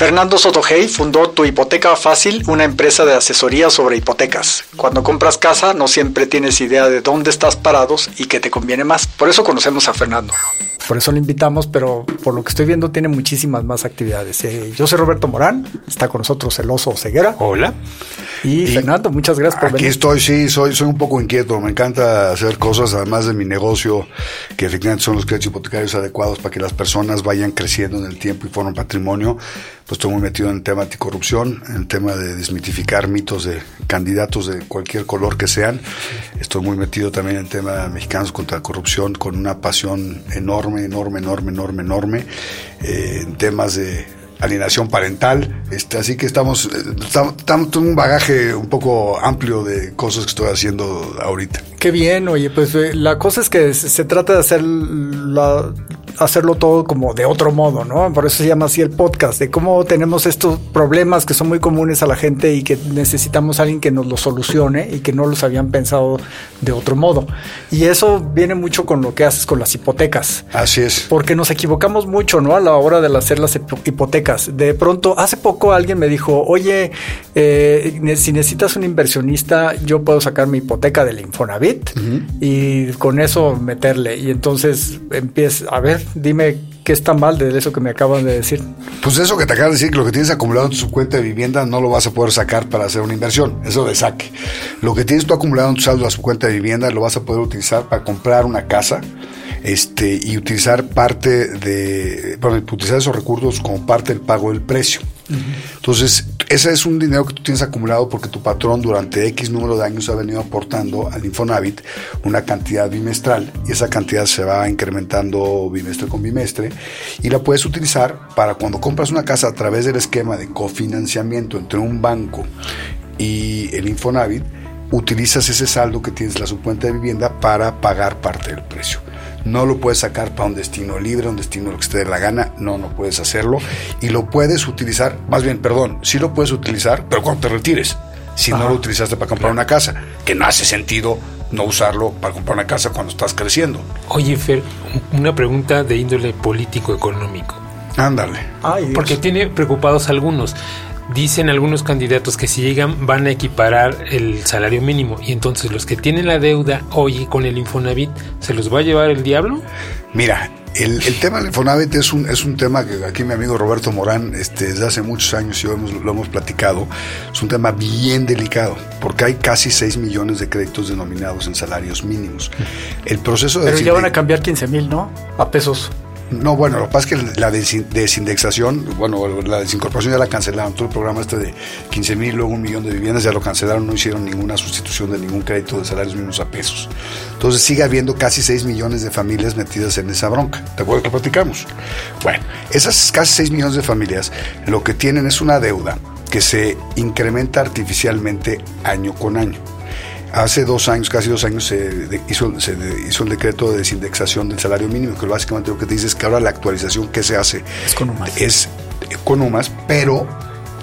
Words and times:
Fernando 0.00 0.38
Sotogey 0.38 0.88
fundó 0.88 1.28
Tu 1.28 1.44
Hipoteca 1.44 1.94
Fácil, 1.94 2.42
una 2.46 2.64
empresa 2.64 3.04
de 3.04 3.12
asesoría 3.12 3.68
sobre 3.68 3.98
hipotecas. 3.98 4.64
Cuando 4.74 5.02
compras 5.02 5.36
casa 5.36 5.74
no 5.74 5.88
siempre 5.88 6.24
tienes 6.24 6.58
idea 6.62 6.88
de 6.88 7.02
dónde 7.02 7.28
estás 7.28 7.54
parados 7.54 8.08
y 8.16 8.24
qué 8.24 8.40
te 8.40 8.50
conviene 8.50 8.82
más. 8.82 9.06
Por 9.06 9.28
eso 9.28 9.44
conocemos 9.44 9.88
a 9.88 9.92
Fernando. 9.92 10.32
Por 10.88 10.96
eso 10.96 11.12
lo 11.12 11.18
invitamos, 11.18 11.66
pero 11.66 12.06
por 12.24 12.34
lo 12.34 12.42
que 12.42 12.48
estoy 12.48 12.64
viendo 12.64 12.90
tiene 12.90 13.08
muchísimas 13.08 13.62
más 13.62 13.84
actividades. 13.84 14.42
Eh, 14.44 14.72
yo 14.74 14.86
soy 14.86 14.98
Roberto 14.98 15.28
Morán, 15.28 15.64
está 15.86 16.08
con 16.08 16.20
nosotros 16.20 16.58
el 16.58 16.70
oso 16.70 16.96
Ceguera. 16.96 17.36
Hola. 17.38 17.74
Y, 18.42 18.66
Fernando, 18.68 19.10
muchas 19.10 19.38
gracias 19.38 19.60
por 19.60 19.68
aquí 19.68 19.74
venir. 19.74 19.86
Aquí 19.86 19.94
estoy, 19.94 20.18
sí, 20.18 20.48
soy, 20.48 20.74
soy 20.74 20.88
un 20.88 20.96
poco 20.96 21.20
inquieto. 21.20 21.60
Me 21.60 21.70
encanta 21.70 22.32
hacer 22.32 22.58
cosas, 22.58 22.94
además 22.94 23.26
de 23.26 23.34
mi 23.34 23.44
negocio, 23.44 24.06
que 24.56 24.66
efectivamente 24.66 25.04
son 25.04 25.14
los 25.14 25.26
créditos 25.26 25.48
hipotecarios 25.48 25.94
adecuados 25.94 26.38
para 26.38 26.50
que 26.50 26.58
las 26.58 26.72
personas 26.72 27.22
vayan 27.22 27.52
creciendo 27.52 27.98
en 27.98 28.06
el 28.06 28.18
tiempo 28.18 28.46
y 28.46 28.50
formen 28.50 28.74
patrimonio. 28.74 29.36
Pues 29.90 29.98
estoy 29.98 30.12
muy 30.12 30.22
metido 30.22 30.50
en 30.50 30.58
el 30.58 30.62
tema 30.62 30.82
anticorrupción, 30.82 31.64
en 31.68 31.74
el 31.74 31.88
tema 31.88 32.14
de 32.14 32.36
desmitificar 32.36 33.08
mitos 33.08 33.42
de 33.42 33.60
candidatos 33.88 34.46
de 34.46 34.60
cualquier 34.60 35.04
color 35.04 35.36
que 35.36 35.48
sean. 35.48 35.80
Estoy 36.38 36.62
muy 36.62 36.76
metido 36.76 37.10
también 37.10 37.38
en 37.38 37.42
el 37.46 37.48
tema 37.48 37.72
de 37.72 37.88
mexicanos 37.88 38.30
contra 38.30 38.58
la 38.58 38.62
corrupción, 38.62 39.14
con 39.14 39.36
una 39.36 39.60
pasión 39.60 40.22
enorme, 40.32 40.84
enorme, 40.84 41.18
enorme, 41.18 41.50
enorme, 41.50 41.82
enorme, 41.82 42.26
eh, 42.84 43.22
en 43.22 43.36
temas 43.36 43.74
de 43.74 44.06
alienación 44.38 44.86
parental. 44.86 45.62
Este, 45.72 45.98
así 45.98 46.16
que 46.16 46.26
estamos, 46.26 46.70
estamos, 47.04 47.68
en 47.74 47.82
un 47.82 47.96
bagaje 47.96 48.54
un 48.54 48.68
poco 48.68 49.18
amplio 49.20 49.64
de 49.64 49.94
cosas 49.94 50.22
que 50.24 50.30
estoy 50.30 50.46
haciendo 50.52 51.16
ahorita. 51.20 51.62
Qué 51.80 51.90
bien, 51.90 52.28
oye, 52.28 52.48
pues 52.50 52.76
eh, 52.76 52.94
la 52.94 53.18
cosa 53.18 53.40
es 53.40 53.50
que 53.50 53.74
se 53.74 54.04
trata 54.04 54.34
de 54.34 54.38
hacer 54.38 54.62
la, 54.62 55.72
hacerlo 56.20 56.54
todo 56.54 56.84
como 56.84 57.14
de 57.14 57.24
otro 57.24 57.50
modo, 57.50 57.84
¿no? 57.84 58.12
Por 58.12 58.26
eso 58.26 58.38
se 58.38 58.46
llama 58.46 58.66
así 58.66 58.80
el 58.80 58.90
podcast, 58.90 59.38
de 59.38 59.50
cómo 59.50 59.84
tenemos 59.84 60.26
estos 60.26 60.58
problemas 60.72 61.26
que 61.26 61.34
son 61.34 61.48
muy 61.48 61.58
comunes 61.58 62.02
a 62.02 62.06
la 62.06 62.16
gente 62.16 62.54
y 62.54 62.62
que 62.62 62.76
necesitamos 62.92 63.58
a 63.58 63.62
alguien 63.62 63.80
que 63.80 63.90
nos 63.90 64.06
los 64.06 64.20
solucione 64.20 64.88
y 64.92 65.00
que 65.00 65.12
no 65.12 65.26
los 65.26 65.42
habían 65.42 65.70
pensado 65.70 66.18
de 66.60 66.72
otro 66.72 66.94
modo. 66.96 67.26
Y 67.70 67.84
eso 67.84 68.20
viene 68.34 68.54
mucho 68.54 68.86
con 68.86 69.02
lo 69.02 69.14
que 69.14 69.24
haces 69.24 69.46
con 69.46 69.58
las 69.58 69.74
hipotecas. 69.74 70.44
Así 70.52 70.82
es. 70.82 71.06
Porque 71.08 71.34
nos 71.34 71.50
equivocamos 71.50 72.06
mucho, 72.06 72.40
¿no? 72.40 72.54
A 72.54 72.60
la 72.60 72.74
hora 72.74 73.00
de 73.00 73.16
hacer 73.16 73.38
las 73.38 73.56
hipotecas. 73.56 74.56
De 74.56 74.74
pronto, 74.74 75.18
hace 75.18 75.36
poco 75.36 75.72
alguien 75.72 75.98
me 75.98 76.08
dijo, 76.08 76.44
oye, 76.46 76.92
eh, 77.34 78.14
si 78.16 78.32
necesitas 78.32 78.76
un 78.76 78.84
inversionista, 78.84 79.74
yo 79.84 80.02
puedo 80.02 80.20
sacar 80.20 80.46
mi 80.46 80.58
hipoteca 80.58 81.04
del 81.04 81.20
Infonavit 81.20 81.90
uh 81.96 82.00
-huh. 82.00 82.26
y 82.40 82.92
con 82.94 83.20
eso 83.20 83.56
meterle. 83.56 84.16
Y 84.16 84.30
entonces 84.30 85.00
empieza, 85.10 85.66
a 85.70 85.80
ver, 85.80 86.04
dime 86.14 86.58
qué 86.84 86.92
está 86.92 87.14
mal 87.14 87.38
de 87.38 87.56
eso 87.56 87.72
que 87.72 87.80
me 87.80 87.90
acaban 87.90 88.24
de 88.24 88.32
decir. 88.32 88.62
Pues 89.02 89.18
eso 89.18 89.36
que 89.36 89.46
te 89.46 89.52
acabas 89.52 89.72
de 89.72 89.78
decir, 89.78 89.90
que 89.90 89.98
lo 89.98 90.04
que 90.04 90.12
tienes 90.12 90.30
acumulado 90.30 90.66
en 90.66 90.78
tu 90.78 90.90
cuenta 90.90 91.16
de 91.16 91.22
vivienda 91.22 91.66
no 91.66 91.80
lo 91.80 91.90
vas 91.90 92.06
a 92.06 92.10
poder 92.12 92.32
sacar 92.32 92.68
para 92.68 92.86
hacer 92.86 93.02
una 93.02 93.14
inversión, 93.14 93.60
eso 93.64 93.84
de 93.84 93.94
saque. 93.94 94.30
Lo 94.82 94.94
que 94.94 95.04
tienes 95.04 95.26
tú 95.26 95.34
acumulado 95.34 95.68
en 95.68 95.76
tu 95.76 95.82
saldo 95.82 96.06
a 96.06 96.10
su 96.10 96.20
cuenta 96.20 96.46
de 96.46 96.54
vivienda 96.54 96.90
lo 96.90 97.02
vas 97.02 97.16
a 97.16 97.22
poder 97.22 97.40
utilizar 97.40 97.88
para 97.88 98.02
comprar 98.02 98.44
una 98.44 98.66
casa 98.66 99.00
este, 99.62 100.18
y 100.22 100.36
utilizar 100.36 100.84
parte 100.84 101.48
de, 101.48 102.36
bueno, 102.40 102.56
utilizar 102.58 102.98
esos 102.98 103.14
recursos 103.14 103.60
como 103.60 103.84
parte 103.86 104.12
del 104.14 104.22
pago 104.22 104.50
del 104.50 104.62
precio. 104.62 105.00
Entonces, 105.76 106.26
ese 106.48 106.72
es 106.72 106.84
un 106.84 106.98
dinero 106.98 107.24
que 107.24 107.34
tú 107.34 107.42
tienes 107.42 107.62
acumulado 107.62 108.08
porque 108.08 108.28
tu 108.28 108.42
patrón 108.42 108.82
durante 108.82 109.26
X 109.28 109.50
número 109.50 109.76
de 109.76 109.84
años 109.84 110.08
ha 110.08 110.14
venido 110.14 110.40
aportando 110.40 111.08
al 111.08 111.24
Infonavit 111.24 111.80
una 112.24 112.44
cantidad 112.44 112.90
bimestral 112.90 113.52
y 113.66 113.72
esa 113.72 113.88
cantidad 113.88 114.26
se 114.26 114.42
va 114.42 114.68
incrementando 114.68 115.70
bimestre 115.70 116.08
con 116.08 116.22
bimestre 116.22 116.70
y 117.22 117.30
la 117.30 117.38
puedes 117.38 117.64
utilizar 117.64 118.28
para 118.34 118.54
cuando 118.54 118.80
compras 118.80 119.10
una 119.10 119.24
casa 119.24 119.48
a 119.48 119.54
través 119.54 119.84
del 119.84 119.96
esquema 119.96 120.36
de 120.36 120.48
cofinanciamiento 120.48 121.56
entre 121.56 121.78
un 121.78 122.02
banco 122.02 122.44
y 123.16 123.74
el 123.74 123.88
Infonavit, 123.88 124.42
utilizas 124.90 125.48
ese 125.48 125.66
saldo 125.66 126.02
que 126.02 126.10
tienes 126.10 126.34
en 126.34 126.40
la 126.40 126.46
subcuenta 126.48 126.86
de 126.86 126.94
vivienda 126.94 127.38
para 127.38 127.80
pagar 127.80 128.20
parte 128.20 128.50
del 128.50 128.64
precio 128.64 129.00
no 129.44 129.66
lo 129.66 129.78
puedes 129.78 129.98
sacar 129.98 130.34
para 130.34 130.48
un 130.48 130.54
destino 130.54 130.98
libre, 130.98 131.28
un 131.28 131.36
destino 131.36 131.70
lo 131.70 131.78
que 131.78 131.86
te 131.86 131.98
dé 131.98 132.04
la 132.04 132.18
gana, 132.18 132.52
no, 132.58 132.78
no 132.78 132.88
puedes 132.88 133.20
hacerlo. 133.20 133.58
Y 134.00 134.08
lo 134.08 134.26
puedes 134.26 134.66
utilizar, 134.66 135.16
más 135.28 135.42
bien, 135.42 135.58
perdón, 135.58 135.98
sí 136.02 136.18
lo 136.18 136.34
puedes 136.34 136.52
utilizar, 136.52 137.04
pero 137.08 137.22
cuando 137.22 137.42
te 137.42 137.48
retires, 137.48 137.96
si 138.34 138.52
Ajá. 138.52 138.62
no 138.62 138.70
lo 138.70 138.76
utilizaste 138.76 139.16
para 139.16 139.28
comprar 139.28 139.52
una 139.52 139.66
casa, 139.66 139.94
que 140.24 140.34
no 140.34 140.46
hace 140.46 140.64
sentido 140.64 141.18
no 141.52 141.64
usarlo 141.64 142.12
para 142.12 142.32
comprar 142.34 142.56
una 142.56 142.66
casa 142.66 142.90
cuando 142.90 143.10
estás 143.10 143.34
creciendo. 143.34 143.80
Oye, 144.08 144.36
Fer, 144.36 144.62
una 145.12 145.34
pregunta 145.34 145.82
de 145.82 145.96
índole 145.96 146.32
político-económico. 146.32 147.56
Ándale. 147.96 148.38
Porque 148.94 149.16
tiene 149.16 149.48
preocupados 149.48 150.08
algunos 150.08 150.54
dicen 151.14 151.48
algunos 151.48 151.82
candidatos 151.82 152.36
que 152.36 152.46
si 152.46 152.62
llegan 152.62 153.06
van 153.06 153.26
a 153.26 153.30
equiparar 153.30 154.04
el 154.10 154.44
salario 154.46 154.80
mínimo 154.82 155.18
y 155.22 155.32
entonces 155.32 155.70
los 155.72 155.86
que 155.86 155.96
tienen 155.96 156.26
la 156.26 156.38
deuda 156.38 156.82
hoy 156.90 157.26
con 157.26 157.44
el 157.44 157.58
Infonavit, 157.58 158.10
¿se 158.40 158.54
los 158.54 158.72
va 158.72 158.80
a 158.80 158.82
llevar 158.82 159.10
el 159.10 159.22
diablo? 159.22 159.60
Mira, 160.12 160.50
el, 160.74 161.02
el 161.02 161.18
tema 161.18 161.38
del 161.38 161.48
Infonavit 161.48 161.94
es 161.94 162.12
un, 162.12 162.28
es 162.28 162.44
un 162.44 162.56
tema 162.56 162.86
que 162.86 163.04
aquí 163.04 163.24
mi 163.24 163.32
amigo 163.32 163.58
Roberto 163.58 163.90
Morán 163.92 164.34
este, 164.34 164.68
desde 164.68 164.86
hace 164.86 165.02
muchos 165.02 165.34
años 165.34 165.62
y 165.64 165.66
lo 165.66 165.74
hemos, 165.74 165.92
lo 165.92 166.10
hemos 166.10 166.28
platicado, 166.28 166.86
es 167.32 167.42
un 167.42 167.48
tema 167.48 167.72
bien 167.72 168.26
delicado 168.26 168.76
porque 169.00 169.24
hay 169.24 169.34
casi 169.34 169.70
6 169.70 169.96
millones 169.96 170.38
de 170.38 170.48
créditos 170.48 170.88
denominados 170.88 171.46
en 171.46 171.54
salarios 171.54 172.04
mínimos. 172.04 172.50
El 173.04 173.18
proceso 173.18 173.60
de... 173.60 173.72
Pero 173.72 173.84
ya 173.84 173.92
van 173.92 174.04
a 174.04 174.12
cambiar 174.12 174.42
15 174.42 174.68
mil, 174.68 174.88
¿no? 174.88 175.10
A 175.38 175.50
pesos. 175.50 175.90
No, 176.30 176.54
bueno, 176.56 176.78
lo 176.78 176.86
que 176.86 176.92
pasa 176.92 177.08
es 177.08 177.22
que 177.22 177.40
la 177.40 177.50
desindexación, 177.50 178.96
bueno, 178.96 179.42
la 179.42 179.60
desincorporación 179.60 180.12
ya 180.12 180.18
la 180.18 180.28
cancelaron. 180.28 180.74
Todo 180.74 180.84
el 180.84 180.90
programa 180.92 181.22
este 181.22 181.36
de 181.36 181.54
15 181.90 182.16
mil, 182.16 182.36
luego 182.36 182.52
un 182.52 182.62
millón 182.62 182.84
de 182.84 182.92
viviendas 182.92 183.24
ya 183.24 183.32
lo 183.32 183.40
cancelaron, 183.40 183.86
no 183.86 183.94
hicieron 183.94 184.24
ninguna 184.24 184.56
sustitución 184.56 185.10
de 185.10 185.18
ningún 185.18 185.42
crédito 185.42 185.78
de 185.78 185.84
salarios 185.84 186.14
mínimos 186.14 186.38
a 186.38 186.44
pesos. 186.44 186.88
Entonces 187.32 187.62
sigue 187.62 187.82
habiendo 187.82 188.14
casi 188.14 188.42
6 188.42 188.64
millones 188.64 189.02
de 189.02 189.10
familias 189.10 189.56
metidas 189.56 189.98
en 189.98 190.08
esa 190.08 190.28
bronca. 190.28 190.64
¿Te 190.76 190.82
acuerdas 190.82 191.02
que 191.02 191.10
platicamos? 191.10 191.66
Bueno, 192.22 192.44
esas 192.70 193.10
casi 193.10 193.34
6 193.34 193.50
millones 193.50 193.74
de 193.74 193.82
familias 193.82 194.30
lo 194.66 194.84
que 194.84 194.94
tienen 194.94 195.26
es 195.26 195.40
una 195.40 195.58
deuda 195.58 195.98
que 196.30 196.40
se 196.40 196.76
incrementa 196.94 197.60
artificialmente 197.60 198.58
año 198.84 199.14
con 199.14 199.36
año. 199.36 199.58
Hace 200.32 200.64
dos 200.64 200.88
años, 200.88 201.08
casi 201.08 201.28
dos 201.28 201.44
años, 201.44 201.64
se 201.64 202.08
hizo, 202.28 202.60
se 202.60 202.76
hizo 203.08 203.24
el 203.24 203.30
decreto 203.30 203.72
de 203.72 203.78
desindexación 203.78 204.48
del 204.48 204.58
salario 204.58 204.88
mínimo, 204.88 205.18
que 205.18 205.26
básicamente 205.26 205.70
lo 205.70 205.78
que 205.78 205.86
te 205.86 205.94
dice 205.94 206.06
es 206.06 206.14
que 206.14 206.26
ahora 206.26 206.40
la 206.40 206.50
actualización 206.50 207.08
que 207.08 207.22
se 207.22 207.36
hace 207.36 207.64
es 207.84 207.94
con 207.94 208.10
UMAS, 208.10 208.36
es 208.38 208.68
con 209.24 209.40
UMAS 209.40 209.72
pero 209.88 210.26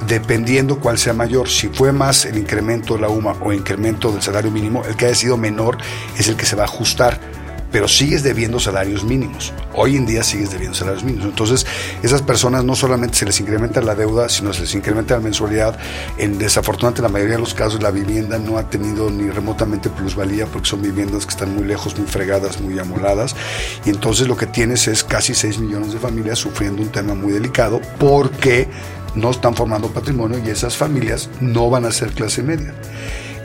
dependiendo 0.05 0.79
cuál 0.79 0.97
sea 0.97 1.13
mayor. 1.13 1.49
Si 1.49 1.69
fue 1.69 1.91
más 1.91 2.25
el 2.25 2.37
incremento 2.37 2.95
de 2.95 3.01
la 3.01 3.09
UMA 3.09 3.35
o 3.41 3.53
incremento 3.53 4.11
del 4.11 4.21
salario 4.21 4.51
mínimo, 4.51 4.83
el 4.85 4.95
que 4.95 5.05
haya 5.05 5.15
sido 5.15 5.37
menor 5.37 5.77
es 6.17 6.27
el 6.27 6.35
que 6.35 6.45
se 6.45 6.55
va 6.55 6.63
a 6.63 6.65
ajustar 6.65 7.19
pero 7.77 7.87
sigues 7.87 8.23
debiendo 8.23 8.59
salarios 8.59 9.03
mínimos. 9.03 9.53
Hoy 9.75 9.97
en 9.97 10.07
día 10.07 10.23
sigues 10.23 10.49
debiendo 10.49 10.75
salarios 10.75 11.03
mínimos. 11.03 11.27
Entonces, 11.27 11.67
esas 12.01 12.23
personas 12.23 12.63
no 12.63 12.75
solamente 12.75 13.15
se 13.15 13.25
les 13.25 13.39
incrementa 13.39 13.81
la 13.81 13.93
deuda, 13.93 14.29
sino 14.29 14.51
se 14.51 14.61
les 14.61 14.73
incrementa 14.73 15.13
la 15.13 15.19
mensualidad. 15.19 15.77
En 16.17 16.39
desafortunadamente, 16.39 17.03
la 17.03 17.09
mayoría 17.09 17.35
de 17.35 17.41
los 17.41 17.53
casos, 17.53 17.83
la 17.83 17.91
vivienda 17.91 18.39
no 18.39 18.57
ha 18.57 18.67
tenido 18.67 19.11
ni 19.11 19.29
remotamente 19.29 19.91
plusvalía 19.91 20.47
porque 20.47 20.67
son 20.67 20.81
viviendas 20.81 21.27
que 21.27 21.29
están 21.33 21.53
muy 21.53 21.65
lejos, 21.65 21.95
muy 21.99 22.07
fregadas, 22.07 22.59
muy 22.59 22.79
amoladas. 22.79 23.35
Y 23.85 23.91
entonces 23.91 24.27
lo 24.27 24.35
que 24.35 24.47
tienes 24.47 24.87
es 24.87 25.03
casi 25.03 25.35
6 25.35 25.59
millones 25.59 25.93
de 25.93 25.99
familias 25.99 26.39
sufriendo 26.39 26.81
un 26.81 26.89
tema 26.89 27.13
muy 27.13 27.31
delicado 27.31 27.79
porque 27.99 28.67
no 29.13 29.29
están 29.29 29.53
formando 29.53 29.89
patrimonio 29.89 30.41
y 30.43 30.49
esas 30.49 30.75
familias 30.75 31.29
no 31.41 31.69
van 31.69 31.85
a 31.85 31.91
ser 31.91 32.09
clase 32.13 32.41
media 32.41 32.73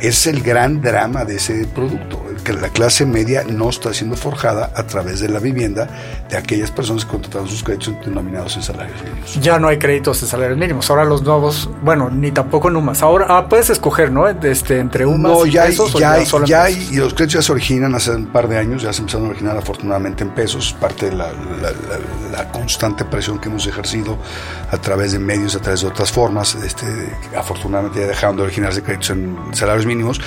es 0.02 0.26
el 0.26 0.42
gran 0.42 0.80
drama 0.80 1.24
de 1.24 1.36
ese 1.36 1.64
producto, 1.72 2.20
que 2.42 2.52
la 2.52 2.68
clase 2.70 3.06
media 3.06 3.44
no 3.44 3.70
está 3.70 3.94
siendo 3.94 4.16
forjada 4.16 4.72
a 4.74 4.82
través 4.82 5.20
de 5.20 5.28
la 5.28 5.38
vivienda 5.38 5.86
de 6.28 6.36
aquellas 6.36 6.72
personas 6.72 7.04
que 7.04 7.12
contrataron 7.12 7.48
sus 7.48 7.62
créditos 7.62 7.94
denominados 8.04 8.56
en 8.56 8.64
salarios 8.64 9.00
mínimos. 9.00 9.40
Ya 9.40 9.60
no 9.60 9.68
hay 9.68 9.78
créditos 9.78 10.20
en 10.22 10.28
salarios 10.28 10.58
mínimos, 10.58 10.90
ahora 10.90 11.04
los 11.04 11.22
nuevos, 11.22 11.70
bueno, 11.82 12.10
ni 12.10 12.32
tampoco 12.32 12.68
en 12.68 12.76
UMAS. 12.76 13.00
Ahora 13.04 13.26
ah, 13.28 13.48
puedes 13.48 13.70
escoger, 13.70 14.10
¿no? 14.10 14.26
Este, 14.26 14.80
entre 14.80 15.06
UMAS 15.06 15.32
no, 15.32 15.46
ya 15.46 15.66
y 15.66 15.68
pesos. 15.68 15.94
Hay, 15.94 16.00
ya, 16.00 16.12
hay, 16.14 16.26
ya 16.46 16.62
hay, 16.64 16.88
y 16.90 16.96
los 16.96 17.14
créditos 17.14 17.34
ya 17.34 17.42
se 17.42 17.52
originan 17.52 17.94
hace 17.94 18.10
un 18.10 18.26
par 18.26 18.48
de 18.48 18.58
años, 18.58 18.82
ya 18.82 18.92
se 18.92 19.02
empezaron 19.02 19.28
a 19.28 19.30
originar 19.30 19.56
afortunadamente 19.56 20.24
en 20.24 20.30
pesos, 20.30 20.76
parte 20.80 21.10
de 21.10 21.16
la, 21.16 21.28
la, 21.30 21.70
la, 21.70 22.38
la 22.38 22.50
constante 22.50 23.04
presión 23.04 23.38
que 23.38 23.48
hemos 23.48 23.68
ejercido 23.68 24.18
a 24.68 24.78
través 24.78 25.12
de 25.12 25.20
medios, 25.20 25.54
a 25.54 25.60
través 25.60 25.82
de 25.82 25.86
otras 25.86 26.10
formas. 26.10 26.56
Este, 26.56 26.86
afortunadamente 27.38 28.00
ya 28.00 28.08
dejaron 28.08 28.36
de 28.36 28.42
originarse 28.42 28.82
créditos 28.82 29.10
en 29.10 29.36
salarios 29.52 29.86
mínimos 29.86 29.91
mínimos, 29.94 30.20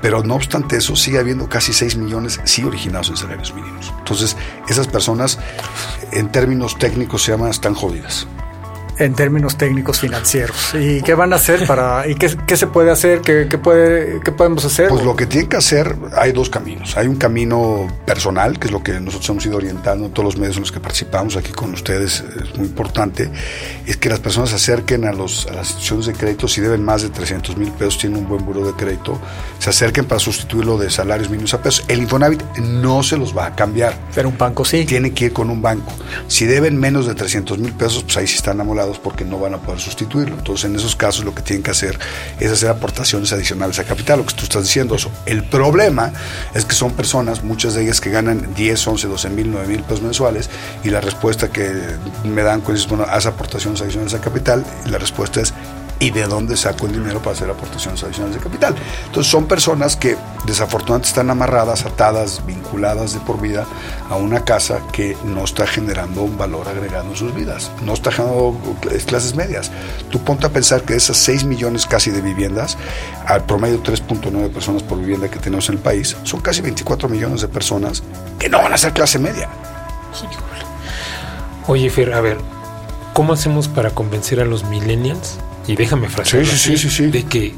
pero 0.00 0.22
no 0.22 0.34
obstante 0.36 0.76
eso 0.76 0.96
sigue 0.96 1.18
habiendo 1.18 1.48
casi 1.48 1.72
6 1.72 1.96
millones 1.96 2.40
sí 2.44 2.64
originados 2.64 3.10
en 3.10 3.16
salarios 3.16 3.52
mínimos. 3.54 3.92
Entonces, 3.98 4.36
esas 4.68 4.86
personas 4.86 5.38
en 6.12 6.30
términos 6.30 6.78
técnicos 6.78 7.22
se 7.22 7.32
llaman 7.32 7.50
están 7.50 7.74
jodidas. 7.74 8.26
En 8.98 9.14
términos 9.14 9.56
técnicos 9.56 10.00
financieros. 10.00 10.74
¿Y 10.74 11.02
qué 11.02 11.14
van 11.14 11.32
a 11.32 11.36
hacer 11.36 11.66
para, 11.66 12.08
y 12.08 12.14
qué, 12.14 12.34
qué 12.46 12.56
se 12.56 12.66
puede 12.66 12.90
hacer, 12.90 13.20
qué, 13.20 13.46
qué, 13.48 13.58
puede, 13.58 14.20
qué 14.24 14.32
podemos 14.32 14.64
hacer? 14.64 14.88
Pues 14.88 15.04
lo 15.04 15.16
que 15.16 15.26
tienen 15.26 15.48
que 15.48 15.56
hacer, 15.56 15.94
hay 16.16 16.32
dos 16.32 16.50
caminos. 16.50 16.96
Hay 16.96 17.06
un 17.06 17.16
camino 17.16 17.86
personal, 18.04 18.58
que 18.58 18.66
es 18.66 18.72
lo 18.72 18.82
que 18.82 18.98
nosotros 19.00 19.28
hemos 19.30 19.46
ido 19.46 19.56
orientando 19.56 20.06
en 20.06 20.12
todos 20.12 20.24
los 20.24 20.36
medios 20.36 20.56
en 20.56 20.62
los 20.62 20.72
que 20.72 20.80
participamos 20.80 21.36
aquí 21.36 21.52
con 21.52 21.72
ustedes, 21.72 22.24
es 22.42 22.56
muy 22.56 22.66
importante, 22.66 23.30
es 23.86 23.96
que 23.96 24.08
las 24.08 24.20
personas 24.20 24.50
se 24.50 24.56
acerquen 24.56 25.04
a, 25.06 25.12
los, 25.12 25.46
a 25.46 25.52
las 25.52 25.68
instituciones 25.70 26.06
de 26.06 26.12
crédito, 26.14 26.48
si 26.48 26.60
deben 26.60 26.84
más 26.84 27.02
de 27.02 27.10
300 27.10 27.56
mil 27.56 27.70
pesos, 27.72 27.98
tienen 27.98 28.18
un 28.18 28.28
buen 28.28 28.44
buro 28.44 28.66
de 28.66 28.72
crédito, 28.72 29.18
se 29.58 29.70
acerquen 29.70 30.06
para 30.06 30.18
sustituirlo 30.18 30.78
de 30.78 30.90
salarios 30.90 31.30
mínimos 31.30 31.54
a 31.54 31.62
pesos. 31.62 31.84
El 31.88 32.00
Infonavit 32.00 32.42
no 32.58 33.02
se 33.02 33.16
los 33.16 33.36
va 33.36 33.46
a 33.46 33.54
cambiar. 33.54 33.94
Pero 34.14 34.28
un 34.28 34.38
banco 34.38 34.64
sí. 34.64 34.84
Tienen 34.84 35.14
que 35.14 35.26
ir 35.26 35.32
con 35.32 35.50
un 35.50 35.60
banco. 35.62 35.92
Si 36.26 36.46
deben 36.46 36.78
menos 36.78 37.06
de 37.06 37.14
300 37.14 37.58
mil 37.58 37.72
pesos, 37.72 38.04
pues 38.04 38.16
ahí 38.16 38.26
sí 38.26 38.36
están 38.36 38.60
amolados 38.60 38.87
porque 38.96 39.24
no 39.24 39.38
van 39.38 39.54
a 39.54 39.58
poder 39.58 39.80
sustituirlo. 39.80 40.36
Entonces, 40.36 40.64
en 40.64 40.76
esos 40.76 40.96
casos 40.96 41.24
lo 41.24 41.34
que 41.34 41.42
tienen 41.42 41.62
que 41.62 41.72
hacer 41.72 41.98
es 42.40 42.50
hacer 42.50 42.70
aportaciones 42.70 43.32
adicionales 43.32 43.78
a 43.78 43.84
capital, 43.84 44.20
lo 44.20 44.26
que 44.26 44.34
tú 44.34 44.44
estás 44.44 44.62
diciendo. 44.62 44.94
Eso. 44.94 45.10
El 45.26 45.42
problema 45.42 46.12
es 46.54 46.64
que 46.64 46.74
son 46.74 46.92
personas, 46.92 47.42
muchas 47.44 47.74
de 47.74 47.82
ellas 47.82 48.00
que 48.00 48.10
ganan 48.10 48.54
10, 48.54 48.86
11, 48.86 49.08
12 49.08 49.30
mil, 49.30 49.50
9 49.50 49.66
mil 49.66 49.82
pesos 49.82 50.02
mensuales 50.02 50.48
y 50.84 50.90
la 50.90 51.00
respuesta 51.00 51.50
que 51.50 51.70
me 52.24 52.42
dan 52.42 52.60
cuando 52.60 52.80
es, 52.80 52.88
bueno, 52.88 53.04
haz 53.04 53.26
aportaciones 53.26 53.82
adicionales 53.82 54.14
a 54.14 54.20
capital 54.20 54.64
y 54.86 54.90
la 54.90 54.98
respuesta 54.98 55.40
es 55.40 55.52
y 56.00 56.10
de 56.10 56.26
dónde 56.26 56.56
saco 56.56 56.86
el 56.86 56.92
dinero 56.92 57.20
para 57.20 57.32
hacer 57.32 57.50
aportaciones 57.50 58.02
adicionales 58.02 58.36
de 58.36 58.42
capital. 58.42 58.74
Entonces 59.06 59.30
son 59.30 59.46
personas 59.46 59.96
que 59.96 60.16
desafortunadamente 60.46 61.08
están 61.08 61.30
amarradas, 61.30 61.84
atadas, 61.84 62.44
vinculadas 62.46 63.14
de 63.14 63.20
por 63.20 63.40
vida 63.40 63.66
a 64.08 64.16
una 64.16 64.44
casa 64.44 64.80
que 64.92 65.16
no 65.24 65.44
está 65.44 65.66
generando 65.66 66.22
un 66.22 66.38
valor 66.38 66.68
agregado 66.68 67.10
en 67.10 67.16
sus 67.16 67.34
vidas, 67.34 67.70
no 67.82 67.94
está 67.94 68.12
generando 68.12 68.58
clases 69.06 69.34
medias. 69.34 69.70
Tú 70.10 70.20
ponte 70.20 70.46
a 70.46 70.50
pensar 70.50 70.82
que 70.82 70.94
de 70.94 70.98
esas 70.98 71.16
6 71.18 71.44
millones 71.44 71.86
casi 71.86 72.10
de 72.10 72.20
viviendas, 72.20 72.78
al 73.26 73.44
promedio 73.44 73.82
3.9 73.82 74.50
personas 74.50 74.82
por 74.82 74.98
vivienda 74.98 75.28
que 75.28 75.38
tenemos 75.38 75.68
en 75.68 75.76
el 75.76 75.80
país, 75.80 76.16
son 76.22 76.40
casi 76.40 76.62
24 76.62 77.08
millones 77.08 77.40
de 77.40 77.48
personas 77.48 78.02
que 78.38 78.48
no 78.48 78.58
van 78.58 78.72
a 78.72 78.78
ser 78.78 78.92
clase 78.92 79.18
media. 79.18 79.48
Oye, 81.66 81.90
Fer, 81.90 82.14
a 82.14 82.20
ver, 82.20 82.38
¿cómo 83.12 83.34
hacemos 83.34 83.68
para 83.68 83.90
convencer 83.90 84.40
a 84.40 84.46
los 84.46 84.64
millennials 84.64 85.38
y 85.68 85.76
déjame 85.76 86.08
frasear 86.08 86.44
de 86.44 87.24
que 87.24 87.54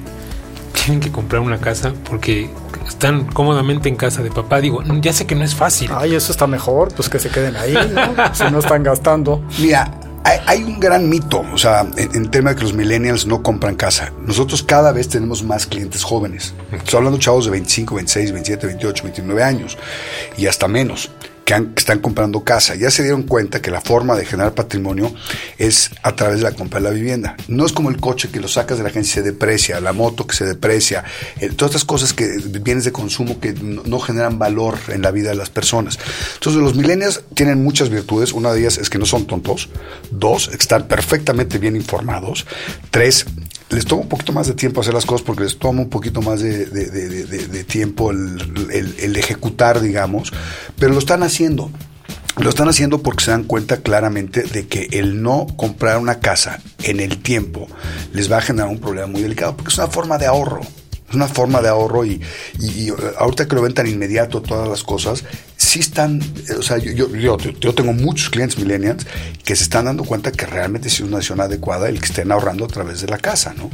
tienen 0.84 1.00
que 1.00 1.10
comprar 1.10 1.40
una 1.40 1.58
casa 1.58 1.94
porque 2.08 2.50
están 2.86 3.24
cómodamente 3.26 3.88
en 3.88 3.96
casa 3.96 4.22
de 4.22 4.30
papá. 4.30 4.60
Digo, 4.60 4.82
ya 5.00 5.12
sé 5.12 5.26
que 5.26 5.34
no 5.36 5.44
es 5.44 5.54
fácil. 5.54 5.90
Ay, 5.94 6.14
eso 6.16 6.32
está 6.32 6.46
mejor, 6.46 6.92
pues 6.94 7.08
que 7.08 7.18
se 7.18 7.28
queden 7.30 7.56
ahí, 7.56 7.74
si 8.32 8.44
no 8.50 8.58
están 8.58 8.82
gastando. 8.82 9.42
Mira, 9.58 9.92
hay, 10.24 10.64
un 10.64 10.80
gran 10.80 11.08
mito, 11.08 11.44
o 11.52 11.56
sea, 11.56 11.86
en, 11.96 12.14
en, 12.14 12.30
tema 12.30 12.50
de 12.50 12.56
que 12.56 12.62
los 12.62 12.74
millennials 12.74 13.26
no 13.26 13.42
compran 13.42 13.76
casa. 13.76 14.12
Nosotros 14.20 14.62
cada 14.62 14.92
vez 14.92 15.08
tenemos 15.08 15.44
más 15.44 15.66
clientes 15.66 16.02
jóvenes. 16.02 16.52
Estoy 16.72 16.98
hablando 16.98 17.16
de 17.16 17.24
chavos 17.24 17.44
de 17.44 17.52
25, 17.52 17.94
26, 17.94 18.32
27, 18.32 18.66
28, 18.66 19.04
29 19.04 19.42
años 19.42 19.78
y 20.36 20.46
hasta 20.46 20.66
menos 20.66 21.10
que, 21.58 21.80
están 21.80 21.98
comprando 21.98 22.44
casa. 22.44 22.74
Ya 22.76 22.90
se 22.90 23.02
dieron 23.02 23.24
cuenta 23.24 23.60
que 23.60 23.70
la 23.70 23.80
forma 23.80 24.16
de 24.16 24.24
generar 24.24 24.54
patrimonio 24.54 25.12
es 25.58 25.90
a 26.02 26.14
través 26.14 26.38
de 26.38 26.44
la 26.44 26.52
compra 26.52 26.80
de 26.80 26.84
la 26.84 26.90
vivienda. 26.90 27.36
No 27.48 27.66
es 27.66 27.72
como 27.72 27.90
el 27.90 27.98
coche 27.98 28.28
que 28.30 28.40
lo 28.40 28.48
sacas 28.48 28.78
de 28.78 28.84
la 28.84 28.90
agencia 28.90 29.10
y 29.10 29.14
se 29.14 29.22
deprecia, 29.22 29.80
la 29.80 29.92
moto 29.92 30.26
que 30.26 30.36
se 30.36 30.44
deprecia, 30.44 31.04
todas 31.56 31.74
estas 31.74 31.84
cosas 31.84 32.12
que 32.12 32.28
bienes 32.60 32.84
de 32.84 32.92
consumo 32.92 33.40
que 33.40 33.52
no, 33.52 33.98
generan 33.98 34.38
valor 34.38 34.78
en 34.88 35.02
la 35.02 35.10
vida 35.10 35.30
de 35.30 35.36
las 35.36 35.50
personas. 35.50 35.98
Entonces 36.34 36.62
los 36.62 36.74
millennials 36.74 37.22
tienen 37.34 37.62
muchas 37.62 37.88
virtudes. 37.88 38.32
Una 38.32 38.52
de 38.52 38.60
ellas 38.60 38.78
es 38.78 38.88
que 38.88 38.98
no 38.98 39.06
son 39.06 39.26
tontos. 39.26 39.68
Dos, 40.10 40.48
están 40.48 40.86
perfectamente 40.86 41.58
bien 41.58 41.76
informados. 41.76 42.46
Tres, 42.90 43.26
les 43.70 43.84
toma 43.84 44.02
un 44.02 44.08
poquito 44.08 44.32
más 44.32 44.46
de 44.46 44.54
tiempo 44.54 44.80
hacer 44.80 44.94
las 44.94 45.06
cosas 45.06 45.24
porque 45.24 45.44
les 45.44 45.58
toma 45.58 45.82
un 45.82 45.88
poquito 45.88 46.20
más 46.22 46.40
de, 46.40 47.64
tiempo 47.64 48.10
el, 48.10 49.16
ejecutar, 49.16 49.80
digamos, 49.80 50.32
pero 50.78 50.92
lo 50.92 50.98
están 50.98 51.22
haciendo. 51.22 51.70
Lo 52.36 52.48
están 52.48 52.68
haciendo 52.68 53.02
porque 53.02 53.24
se 53.24 53.32
dan 53.32 53.44
cuenta 53.44 53.78
claramente 53.78 54.44
de 54.44 54.66
que 54.66 54.88
el 54.92 55.20
no 55.20 55.46
comprar 55.56 55.98
una 55.98 56.20
casa 56.20 56.60
en 56.82 57.00
el 57.00 57.18
tiempo 57.18 57.66
les 58.12 58.30
va 58.30 58.38
a 58.38 58.40
generar 58.40 58.68
un 58.68 58.78
problema 58.78 59.08
muy 59.08 59.20
delicado, 59.20 59.56
porque 59.56 59.70
es 59.70 59.78
una 59.78 59.88
forma 59.88 60.16
de 60.16 60.26
ahorro. 60.26 60.60
Es 61.08 61.14
una 61.16 61.26
forma 61.26 61.60
de 61.60 61.68
ahorro 61.68 62.04
y, 62.06 62.22
ahorita 63.18 63.46
que 63.46 63.56
lo 63.56 63.62
ven 63.62 63.74
tan 63.74 63.88
inmediato 63.88 64.40
todas 64.40 64.68
las 64.68 64.84
cosas, 64.84 65.24
sí 65.70 65.78
están, 65.78 66.20
o 66.58 66.62
sea, 66.62 66.78
yo, 66.78 67.14
yo, 67.14 67.38
yo, 67.38 67.74
tengo 67.74 67.92
muchos 67.92 68.28
clientes 68.28 68.58
millennials 68.58 69.06
que 69.44 69.54
se 69.54 69.62
están 69.62 69.84
dando 69.84 70.02
cuenta 70.02 70.32
que 70.32 70.44
realmente 70.44 70.88
es 70.88 70.98
una 70.98 71.18
decisión 71.18 71.40
adecuada 71.40 71.88
el 71.88 72.00
que 72.00 72.06
estén 72.06 72.32
ahorrando 72.32 72.64
a 72.64 72.68
través 72.68 73.00
de 73.02 73.06
la 73.06 73.18
casa, 73.18 73.54
¿no? 73.56 73.70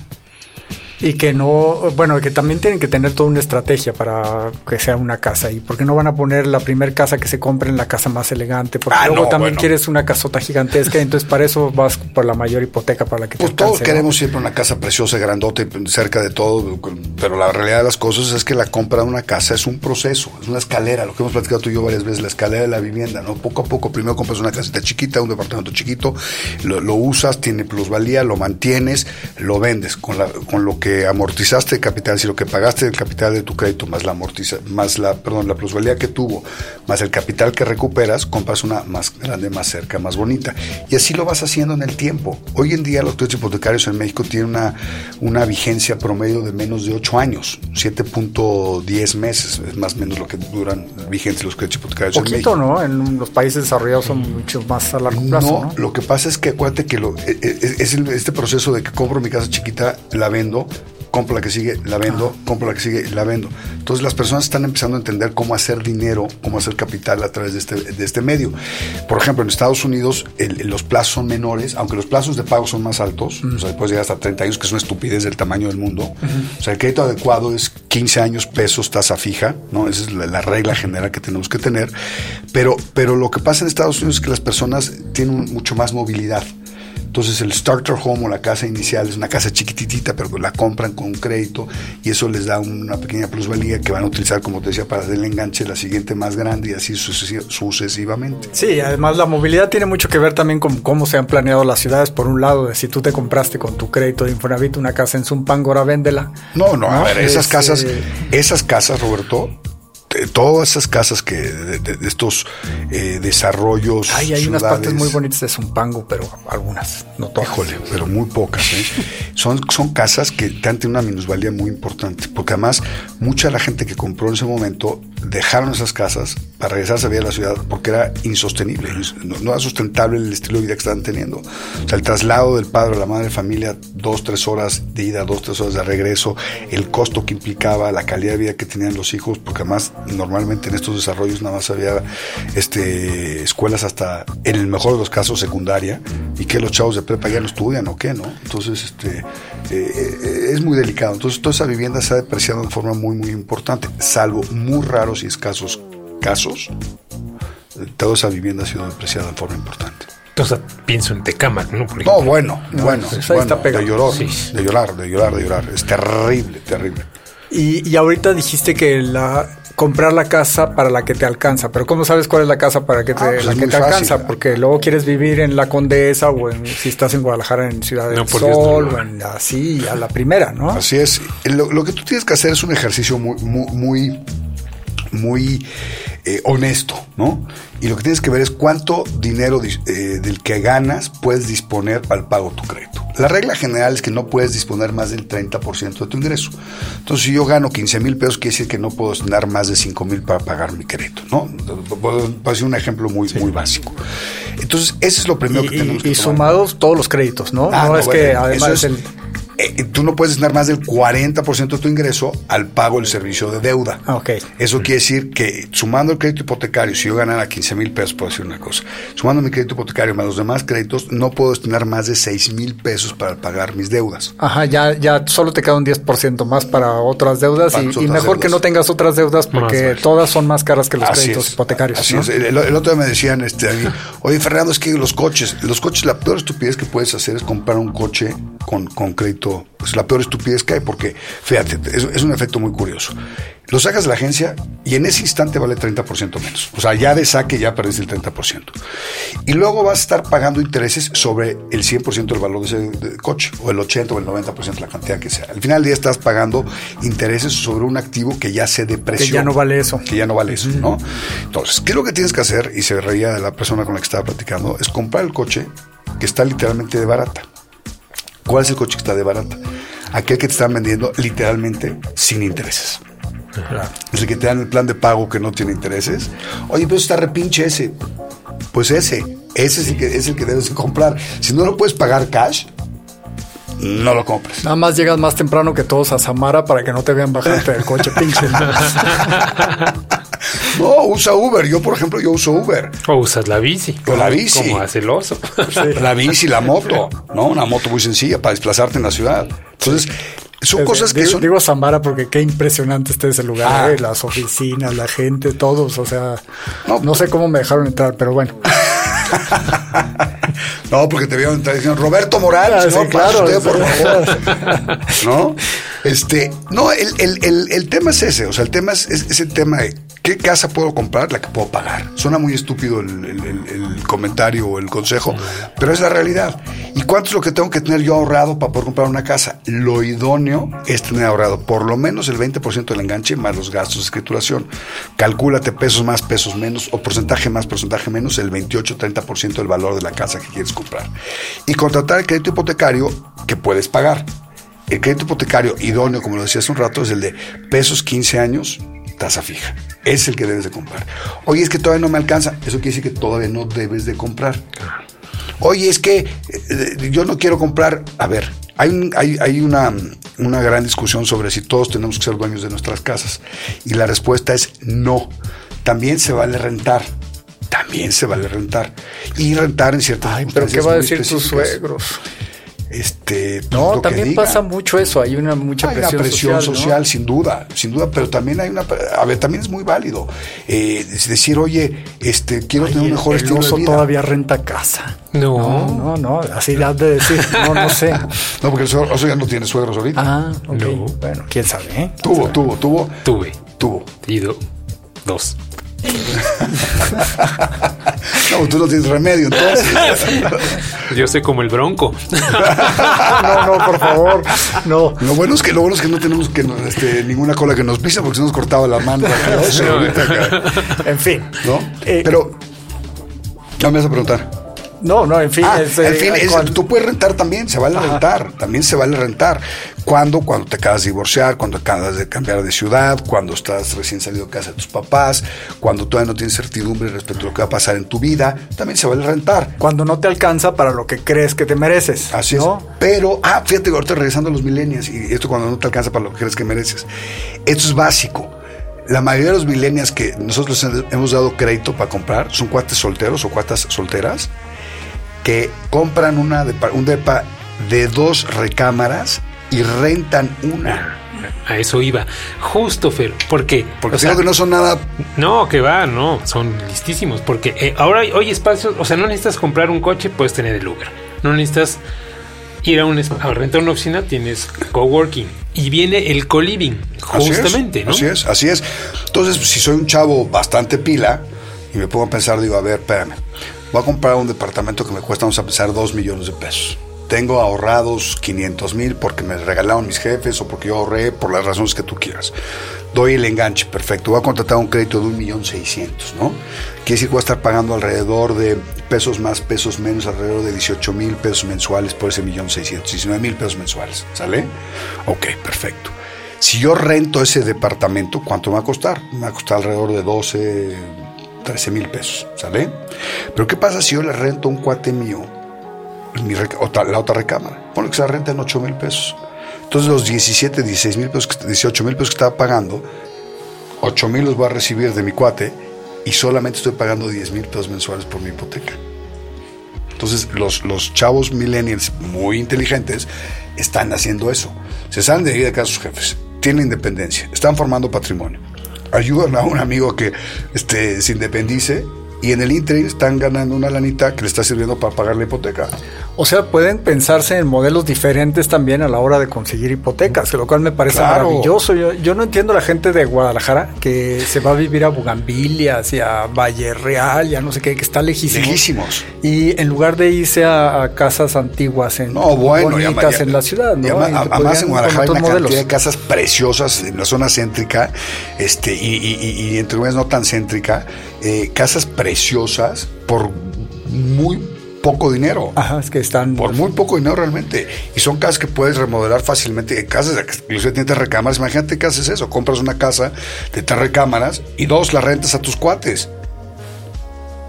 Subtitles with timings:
[1.00, 4.96] Y que no, bueno, que también tienen que tener toda una estrategia para que sea
[4.96, 7.76] una casa y porque no van a poner la primera casa que se compre en
[7.76, 11.70] la casa más elegante, porque ah, luego también quieres una casota gigantesca, entonces para eso
[11.70, 15.18] vas por la mayor hipoteca para la que pues todos queremos siempre una casa preciosa,
[15.18, 16.78] grandote, cerca de todo,
[17.20, 19.78] pero la realidad de las cosas es que la compra de una casa es un
[19.78, 22.62] proceso, es una escalera, lo que hemos platicado tú y yo varias veces, la escalera
[22.62, 23.34] de la vivienda, ¿no?
[23.34, 26.14] Poco a poco, primero compras una casita chiquita, un departamento chiquito,
[26.64, 29.06] lo, lo usas, tiene plusvalía, lo mantienes,
[29.38, 32.86] lo vendes con, la, con lo que que amortizaste el capital, si lo que pagaste
[32.86, 36.44] el capital de tu crédito más la amortiza, más la, perdón, la plusvalía que tuvo,
[36.86, 40.54] más el capital que recuperas, compras una más grande, más cerca, más bonita.
[40.88, 42.38] Y así lo vas haciendo en el tiempo.
[42.54, 44.74] Hoy en día los créditos hipotecarios en México tienen una,
[45.20, 50.28] una vigencia promedio de menos de 8 años, 7.10 meses, es más o menos lo
[50.28, 52.54] que duran vigentes los créditos hipotecarios en México.
[52.54, 52.80] ¿no?
[52.80, 55.64] En los países desarrollados son mucho más a largo plazo.
[55.64, 58.84] No, lo que pasa es que acuérdate que lo, e, e, es, este proceso de
[58.84, 60.68] que compro mi casa chiquita, la vendo,
[61.16, 63.48] compro la que sigue, la vendo, compro la que sigue, la vendo.
[63.78, 67.54] Entonces las personas están empezando a entender cómo hacer dinero, cómo hacer capital a través
[67.54, 68.52] de este, de este medio.
[69.08, 72.82] Por ejemplo, en Estados Unidos los plazos son menores, aunque los plazos de pago son
[72.82, 75.68] más altos, o sea, puedes llegar hasta 30 años, que es una estupidez del tamaño
[75.68, 76.12] del mundo.
[76.58, 79.88] O sea, el crédito adecuado es 15 años, pesos, tasa fija, ¿no?
[79.88, 81.90] Esa es la, la, regla general que tenemos que tener.
[82.52, 85.94] Pero, pero lo que pasa en Estados Unidos es que las personas tienen mucho más
[85.94, 86.44] movilidad.
[87.16, 90.92] Entonces el starter home o la casa inicial es una casa chiquititita, pero la compran
[90.92, 91.66] con un crédito
[92.02, 95.00] y eso les da una pequeña plusvalía que van a utilizar, como te decía, para
[95.00, 98.50] hacer el enganche la siguiente más grande y así sucesivamente.
[98.52, 101.78] Sí, además la movilidad tiene mucho que ver también con cómo se han planeado las
[101.78, 102.10] ciudades.
[102.10, 105.24] Por un lado, si tú te compraste con tu crédito de Infonavit una casa en
[105.24, 106.32] Zumpango, ahora véndela.
[106.54, 109.48] No, no, a ver, esas casas, eh, esas casas, Roberto,
[110.32, 112.46] todas esas casas que de, estos
[112.90, 114.10] eh, desarrollos.
[114.14, 117.48] Ay, hay unas partes muy bonitas de Zumpango, pero algunas, no todas.
[117.50, 118.72] Híjole, pero muy pocas.
[118.72, 118.84] ¿eh?
[119.34, 122.82] son, son casas que han tenido una minusvalía muy importante, porque además
[123.20, 127.08] mucha de la gente que compró en ese momento dejaron esas casas para regresarse a
[127.08, 128.90] vivir a la ciudad porque era insostenible,
[129.24, 131.38] no, era sustentable el estilo de vida que estaban teniendo.
[131.38, 135.04] O sea, el traslado del padre a la madre de familia, dos, tres horas de
[135.04, 136.36] ida, dos, tres horas de regreso,
[136.70, 140.68] el costo que implicaba, la calidad de vida que tenían los hijos, porque además normalmente
[140.68, 142.02] en estos desarrollos nada más había
[142.54, 146.00] este, escuelas hasta, en el mejor de los casos, secundaria,
[146.38, 148.24] y que los chavos de prepa ya no estudian o qué, ¿no?
[148.42, 149.24] Entonces, este, eh,
[149.70, 151.14] eh, es muy delicado.
[151.14, 155.22] Entonces, toda esa vivienda se ha depreciado de forma muy, muy importante, salvo muy raros
[155.22, 155.80] y escasos
[156.20, 156.70] casos,
[157.96, 160.06] toda esa vivienda ha sido depreciada de forma importante.
[160.28, 161.86] Entonces pienso en Tecámac, ¿no?
[162.04, 164.14] no, bueno, bueno, de llorar,
[164.52, 165.64] de llorar, de llorar, de llorar.
[165.74, 167.04] Es terrible, terrible.
[167.50, 171.86] Y, y ahorita dijiste que la comprar la casa para la que te alcanza, pero
[171.86, 174.26] ¿cómo sabes cuál es la casa para que te, ah, pues la que te alcanza?
[174.26, 178.10] Porque luego quieres vivir en la Condesa o en, si estás en Guadalajara en Ciudad
[178.10, 180.70] del Sol o en así a la primera, ¿no?
[180.70, 181.20] Así es.
[181.44, 184.20] Lo, lo, que tú tienes que hacer es un ejercicio muy, muy, muy
[185.12, 185.66] muy
[186.24, 187.46] eh, honesto, ¿no?
[187.80, 192.02] Y lo que tienes que ver es cuánto dinero eh, del que ganas puedes disponer
[192.02, 192.95] para el pago de tu crédito.
[193.18, 196.50] La regla general es que no puedes disponer más del 30% de tu ingreso.
[196.98, 199.76] Entonces, si yo gano 15 mil pesos, quiere decir que no puedo destinar más de
[199.76, 201.48] 5 mil para pagar mi crédito, ¿no?
[202.00, 203.94] Puedo hacer un ejemplo muy, muy básico.
[204.60, 207.70] Entonces, ese es lo primero que tenemos que Y sumados todos los créditos, ¿no?
[207.72, 208.98] Ah, no, es que además el
[209.58, 213.50] eh, tú no puedes destinar más del 40% de tu ingreso al pago del servicio
[213.50, 214.00] de deuda.
[214.06, 214.38] Okay.
[214.58, 218.30] Eso quiere decir que sumando el crédito hipotecario, si yo ganara 15 mil pesos, puedo
[218.30, 218.82] decir una cosa,
[219.14, 222.74] sumando mi crédito hipotecario más los demás créditos, no puedo destinar más de 6 mil
[222.74, 224.34] pesos para pagar mis deudas.
[224.38, 228.48] Ajá, ya, ya solo te queda un 10% más para otras deudas y, mejor que
[228.48, 231.98] no tengas otras deudas porque todas son más caras que los créditos hipotecarios.
[232.00, 232.28] Así es.
[232.28, 233.68] El, otro día me decían, este,
[234.20, 237.42] oye Fernando, es que los coches, los coches, la peor estupidez que puedes hacer es
[237.42, 238.34] comprar un coche
[238.66, 239.45] con, con crédito
[239.76, 243.14] pues la peor estupidez que hay, porque fíjate, es, un efecto muy curioso.
[243.68, 246.70] Lo sacas de la agencia y en ese instante vale 30% menos.
[246.76, 248.62] O sea, ya de saque ya perdiste el 30%.
[249.44, 253.50] Y luego vas a estar pagando intereses sobre el 100% del valor de ese coche,
[253.62, 255.46] o el 80 o el 90% la cantidad que sea.
[255.46, 256.64] Al final del día estás pagando
[257.02, 259.26] intereses sobre un activo que ya se depreció.
[259.26, 260.00] Que ya no vale eso.
[260.00, 260.98] Que ya no vale eso, ¿no?
[261.42, 262.72] Entonces, ¿qué es lo que tienes que hacer?
[262.76, 265.66] Y se reía de la persona con la que estaba platicando, es comprar el coche
[266.20, 267.42] que está literalmente de barata.
[268.46, 269.56] ¿Cuál es el coche que está de barata?
[270.12, 273.00] Aquel que te están vendiendo literalmente sin intereses.
[274.12, 276.30] Es el que te dan el plan de pago que no tiene intereses.
[276.68, 277.92] Oye, pero está repinche ese.
[278.72, 281.16] Pues ese, ese es el que, es el que debes comprar.
[281.40, 282.66] Si no lo puedes pagar cash,
[283.80, 284.64] no lo compres.
[284.64, 287.72] Nada más llegas más temprano que todos a Samara para que no te vean bajarte
[287.72, 288.46] del coche pinche.
[290.78, 291.66] No, usa Uber.
[291.66, 292.90] Yo, por ejemplo, yo uso Uber.
[293.08, 293.94] O usas la bici.
[294.06, 294.62] O la bici.
[294.62, 295.38] Como hace el oso.
[296.00, 297.46] La bici, la moto, ¿no?
[297.46, 299.48] Una moto muy sencilla para desplazarte en la ciudad.
[299.72, 300.08] Entonces,
[300.62, 301.40] son cosas que son.
[301.40, 303.92] Digo Zambara porque qué impresionante está ese lugar, ah.
[303.92, 303.98] ¿eh?
[303.98, 305.98] las oficinas, la gente, todos.
[305.98, 306.36] O sea,
[306.86, 308.54] no, sé cómo me dejaron entrar, pero bueno.
[310.90, 314.98] no, porque te vieron entrar diciendo Roberto Morales, ah, claro, usted, por favor.
[315.24, 315.56] ¿No?
[316.04, 319.48] Este, no, el, el, el, tema es ese, o sea, el tema es, es, el
[319.52, 319.94] tema de
[320.26, 321.30] ¿qué casa puedo comprar?
[321.30, 322.10] La que puedo pagar.
[322.16, 325.36] Suena muy estúpido el, comentario o el consejo,
[325.78, 326.60] pero es la realidad.
[326.96, 329.60] ¿Y cuánto es lo que tengo que tener yo ahorrado para poder comprar una casa?
[329.66, 333.98] Lo idóneo es tener ahorrado por lo menos el 20% del enganche más los gastos
[333.98, 334.66] de escrituración.
[335.16, 340.02] Calcúlate pesos más, pesos menos, o porcentaje más, porcentaje menos, el 28-30% del valor de
[340.02, 341.08] la casa que quieres comprar.
[341.66, 343.10] Y contratar el crédito hipotecario
[343.46, 344.26] que puedes pagar.
[344.88, 347.32] El crédito hipotecario idóneo, como lo decía hace un rato, es el de
[347.70, 348.80] pesos 15 años,
[349.16, 349.74] tasa fija.
[350.04, 351.06] Es el que debes de comprar.
[351.44, 352.56] Oye, es que todavía no me alcanza.
[352.66, 354.60] Eso quiere decir que todavía no debes de comprar.
[355.60, 358.04] Oye, es que eh, yo no quiero comprar.
[358.18, 359.92] A ver, hay, hay, hay una,
[360.38, 363.40] una gran discusión sobre si todos tenemos que ser dueños de nuestras casas.
[363.84, 365.28] Y la respuesta es no.
[365.82, 367.02] También se vale rentar
[367.68, 368.92] también se vale rentar.
[369.36, 372.20] Y rentar en ciertas Ay, pero ¿qué va a decir tus suegros?
[372.90, 377.90] Este, no, también pasa mucho eso, hay una mucha presión, presión social, sin duda, sin
[377.90, 378.82] duda, pero también hay una,
[379.18, 380.28] a ver, también es muy válido
[380.68, 383.86] eh, decir, oye, este, quiero tener un mejor el estilo de vida.
[383.86, 385.18] todavía renta casa.
[385.32, 388.12] No, no, no, así has de decir, no, no sé.
[388.62, 390.22] no, porque el oso ya no tiene suegros ahorita.
[390.24, 391.18] Ah, ok.
[391.20, 392.10] Bueno, quién sabe, ¿eh?
[392.22, 393.10] Tuvo, tuvo, tuvo.
[393.24, 393.52] Tuve.
[393.78, 394.04] Tuvo.
[394.26, 394.40] Y
[395.24, 395.56] dos.
[398.52, 399.86] no, tú no tienes remedio, entonces.
[401.14, 402.14] Yo soy como el bronco.
[403.42, 404.42] no, no, por favor.
[404.84, 405.14] No.
[405.20, 407.84] Lo bueno es que lo bueno es que no tenemos que este, ninguna cola que
[407.84, 409.26] nos pisa porque se nos cortaba la mano.
[411.04, 411.42] en fin.
[411.64, 411.78] ¿No?
[412.04, 412.52] Eh, Pero,
[413.82, 414.65] no me vas a preguntar.
[415.06, 415.64] No, no, en fin.
[415.64, 419.60] Ah, en fin, eh, tú puedes rentar también, se vale rentar, también se vale rentar.
[420.04, 420.40] ¿Cuándo?
[420.40, 424.46] Cuando te acabas de divorciar, cuando acabas de cambiar de ciudad, cuando estás recién salido
[424.46, 425.44] de casa de tus papás,
[425.78, 428.56] cuando todavía no tienes certidumbre respecto a lo que va a pasar en tu vida,
[428.76, 429.76] también se vale rentar.
[429.78, 432.34] Cuando no te alcanza para lo que crees que te mereces.
[432.34, 432.64] Así es.
[432.98, 436.24] Pero, ah, fíjate, ahorita regresando a los millennials, y esto cuando no te alcanza para
[436.24, 437.06] lo que crees que mereces.
[437.64, 438.50] Esto es básico
[439.08, 443.44] La mayoría de los millennials que nosotros hemos dado crédito para comprar son cuates solteros
[443.44, 444.50] o cuatas solteras
[445.46, 447.44] que compran una un depa
[447.88, 451.18] de dos recámaras y rentan una.
[451.68, 452.26] A eso iba.
[452.60, 453.32] Justo, Fer.
[453.48, 453.86] ¿Por qué?
[454.00, 454.98] Porque creo que no son nada.
[455.36, 456.40] No, que va, no.
[456.44, 457.42] Son listísimos.
[457.42, 458.96] Porque eh, ahora hay espacios.
[458.98, 461.06] O sea, no necesitas comprar un coche, puedes tener el Uber.
[461.44, 461.98] No necesitas
[462.82, 465.46] ir a, un, a rentar una oficina, tienes coworking.
[465.74, 468.10] Y viene el co-living, justamente, ¿no?
[468.10, 468.82] Así es, así es.
[469.28, 471.42] Entonces, si soy un chavo bastante pila
[471.94, 473.34] y me pongo a pensar, digo, a ver, espérame.
[473.92, 476.98] Voy a comprar un departamento que me cuesta, vamos a pensar, dos millones de pesos
[477.28, 481.64] tengo ahorrados 500 mil porque me regalaron mis jefes o porque yo ahorré por las
[481.64, 482.52] razones que tú quieras.
[483.14, 484.30] Doy el enganche, perfecto.
[484.30, 486.50] Voy a contratar un crédito de un millón seiscientos, ¿no?
[487.04, 488.76] Quiere decir que voy a estar pagando alrededor de
[489.08, 493.40] pesos más, pesos menos, alrededor de 18 mil pesos mensuales por ese millón seiscientos, 19
[493.40, 494.64] mil pesos mensuales, ¿sale?
[495.26, 496.10] Ok, perfecto.
[496.58, 499.22] Si yo rento ese departamento, ¿cuánto me va a costar?
[499.32, 500.96] Me va a costar alrededor de 12,
[501.66, 502.88] 13 mil pesos, ¿sale?
[503.54, 505.44] Pero ¿qué pasa si yo le rento a un cuate mío
[506.44, 507.92] la otra recámara.
[507.94, 509.34] Ponle que se la renta en 8 mil pesos.
[509.84, 513.02] Entonces los 17, 16 mil pesos, 18 mil pesos que estaba pagando,
[514.00, 515.72] 8 mil los voy a recibir de mi cuate
[516.24, 518.92] y solamente estoy pagando 10 mil pesos mensuales por mi hipoteca.
[520.10, 523.28] Entonces los, los chavos millennials muy inteligentes
[523.76, 524.72] están haciendo eso.
[525.10, 528.60] Se salen de ir acá a sus jefes, tienen independencia, están formando patrimonio,
[529.12, 530.32] ayudan a un amigo que
[530.74, 532.04] este, se independice
[532.42, 535.44] y en el interim están ganando una lanita que le está sirviendo para pagar la
[535.44, 535.88] hipoteca.
[536.38, 540.66] O sea, pueden pensarse en modelos diferentes también a la hora de conseguir hipotecas, lo
[540.66, 541.94] cual me parece maravilloso.
[541.94, 545.08] Yo, yo, no entiendo a la gente de Guadalajara que se va a vivir a
[545.08, 548.66] Bugambilia, hacia Valle Real, ya no sé qué, que está lejísimos.
[548.66, 549.24] Lejísimos.
[549.42, 554.18] Y en lugar de irse a, casas antiguas en bonitas en la ciudad, ¿no?
[554.20, 558.12] además en Guadalajara hay una cantidad de casas preciosas en la zona céntrica,
[558.58, 561.06] este, y, y, y entre no tan céntrica,
[561.42, 563.50] eh, casas preciosas por
[564.08, 564.75] muy
[565.06, 565.72] poco dinero.
[565.76, 566.56] Ajá, es que están.
[566.56, 567.86] Por muy poco dinero realmente.
[568.16, 570.04] Y son casas que puedes remodelar fácilmente.
[570.06, 571.58] Casas que incluso tienen recámaras.
[571.58, 572.50] Imagínate qué haces eso.
[572.50, 573.30] Compras una casa
[573.72, 576.28] de tres recámaras y dos la rentas a tus cuates.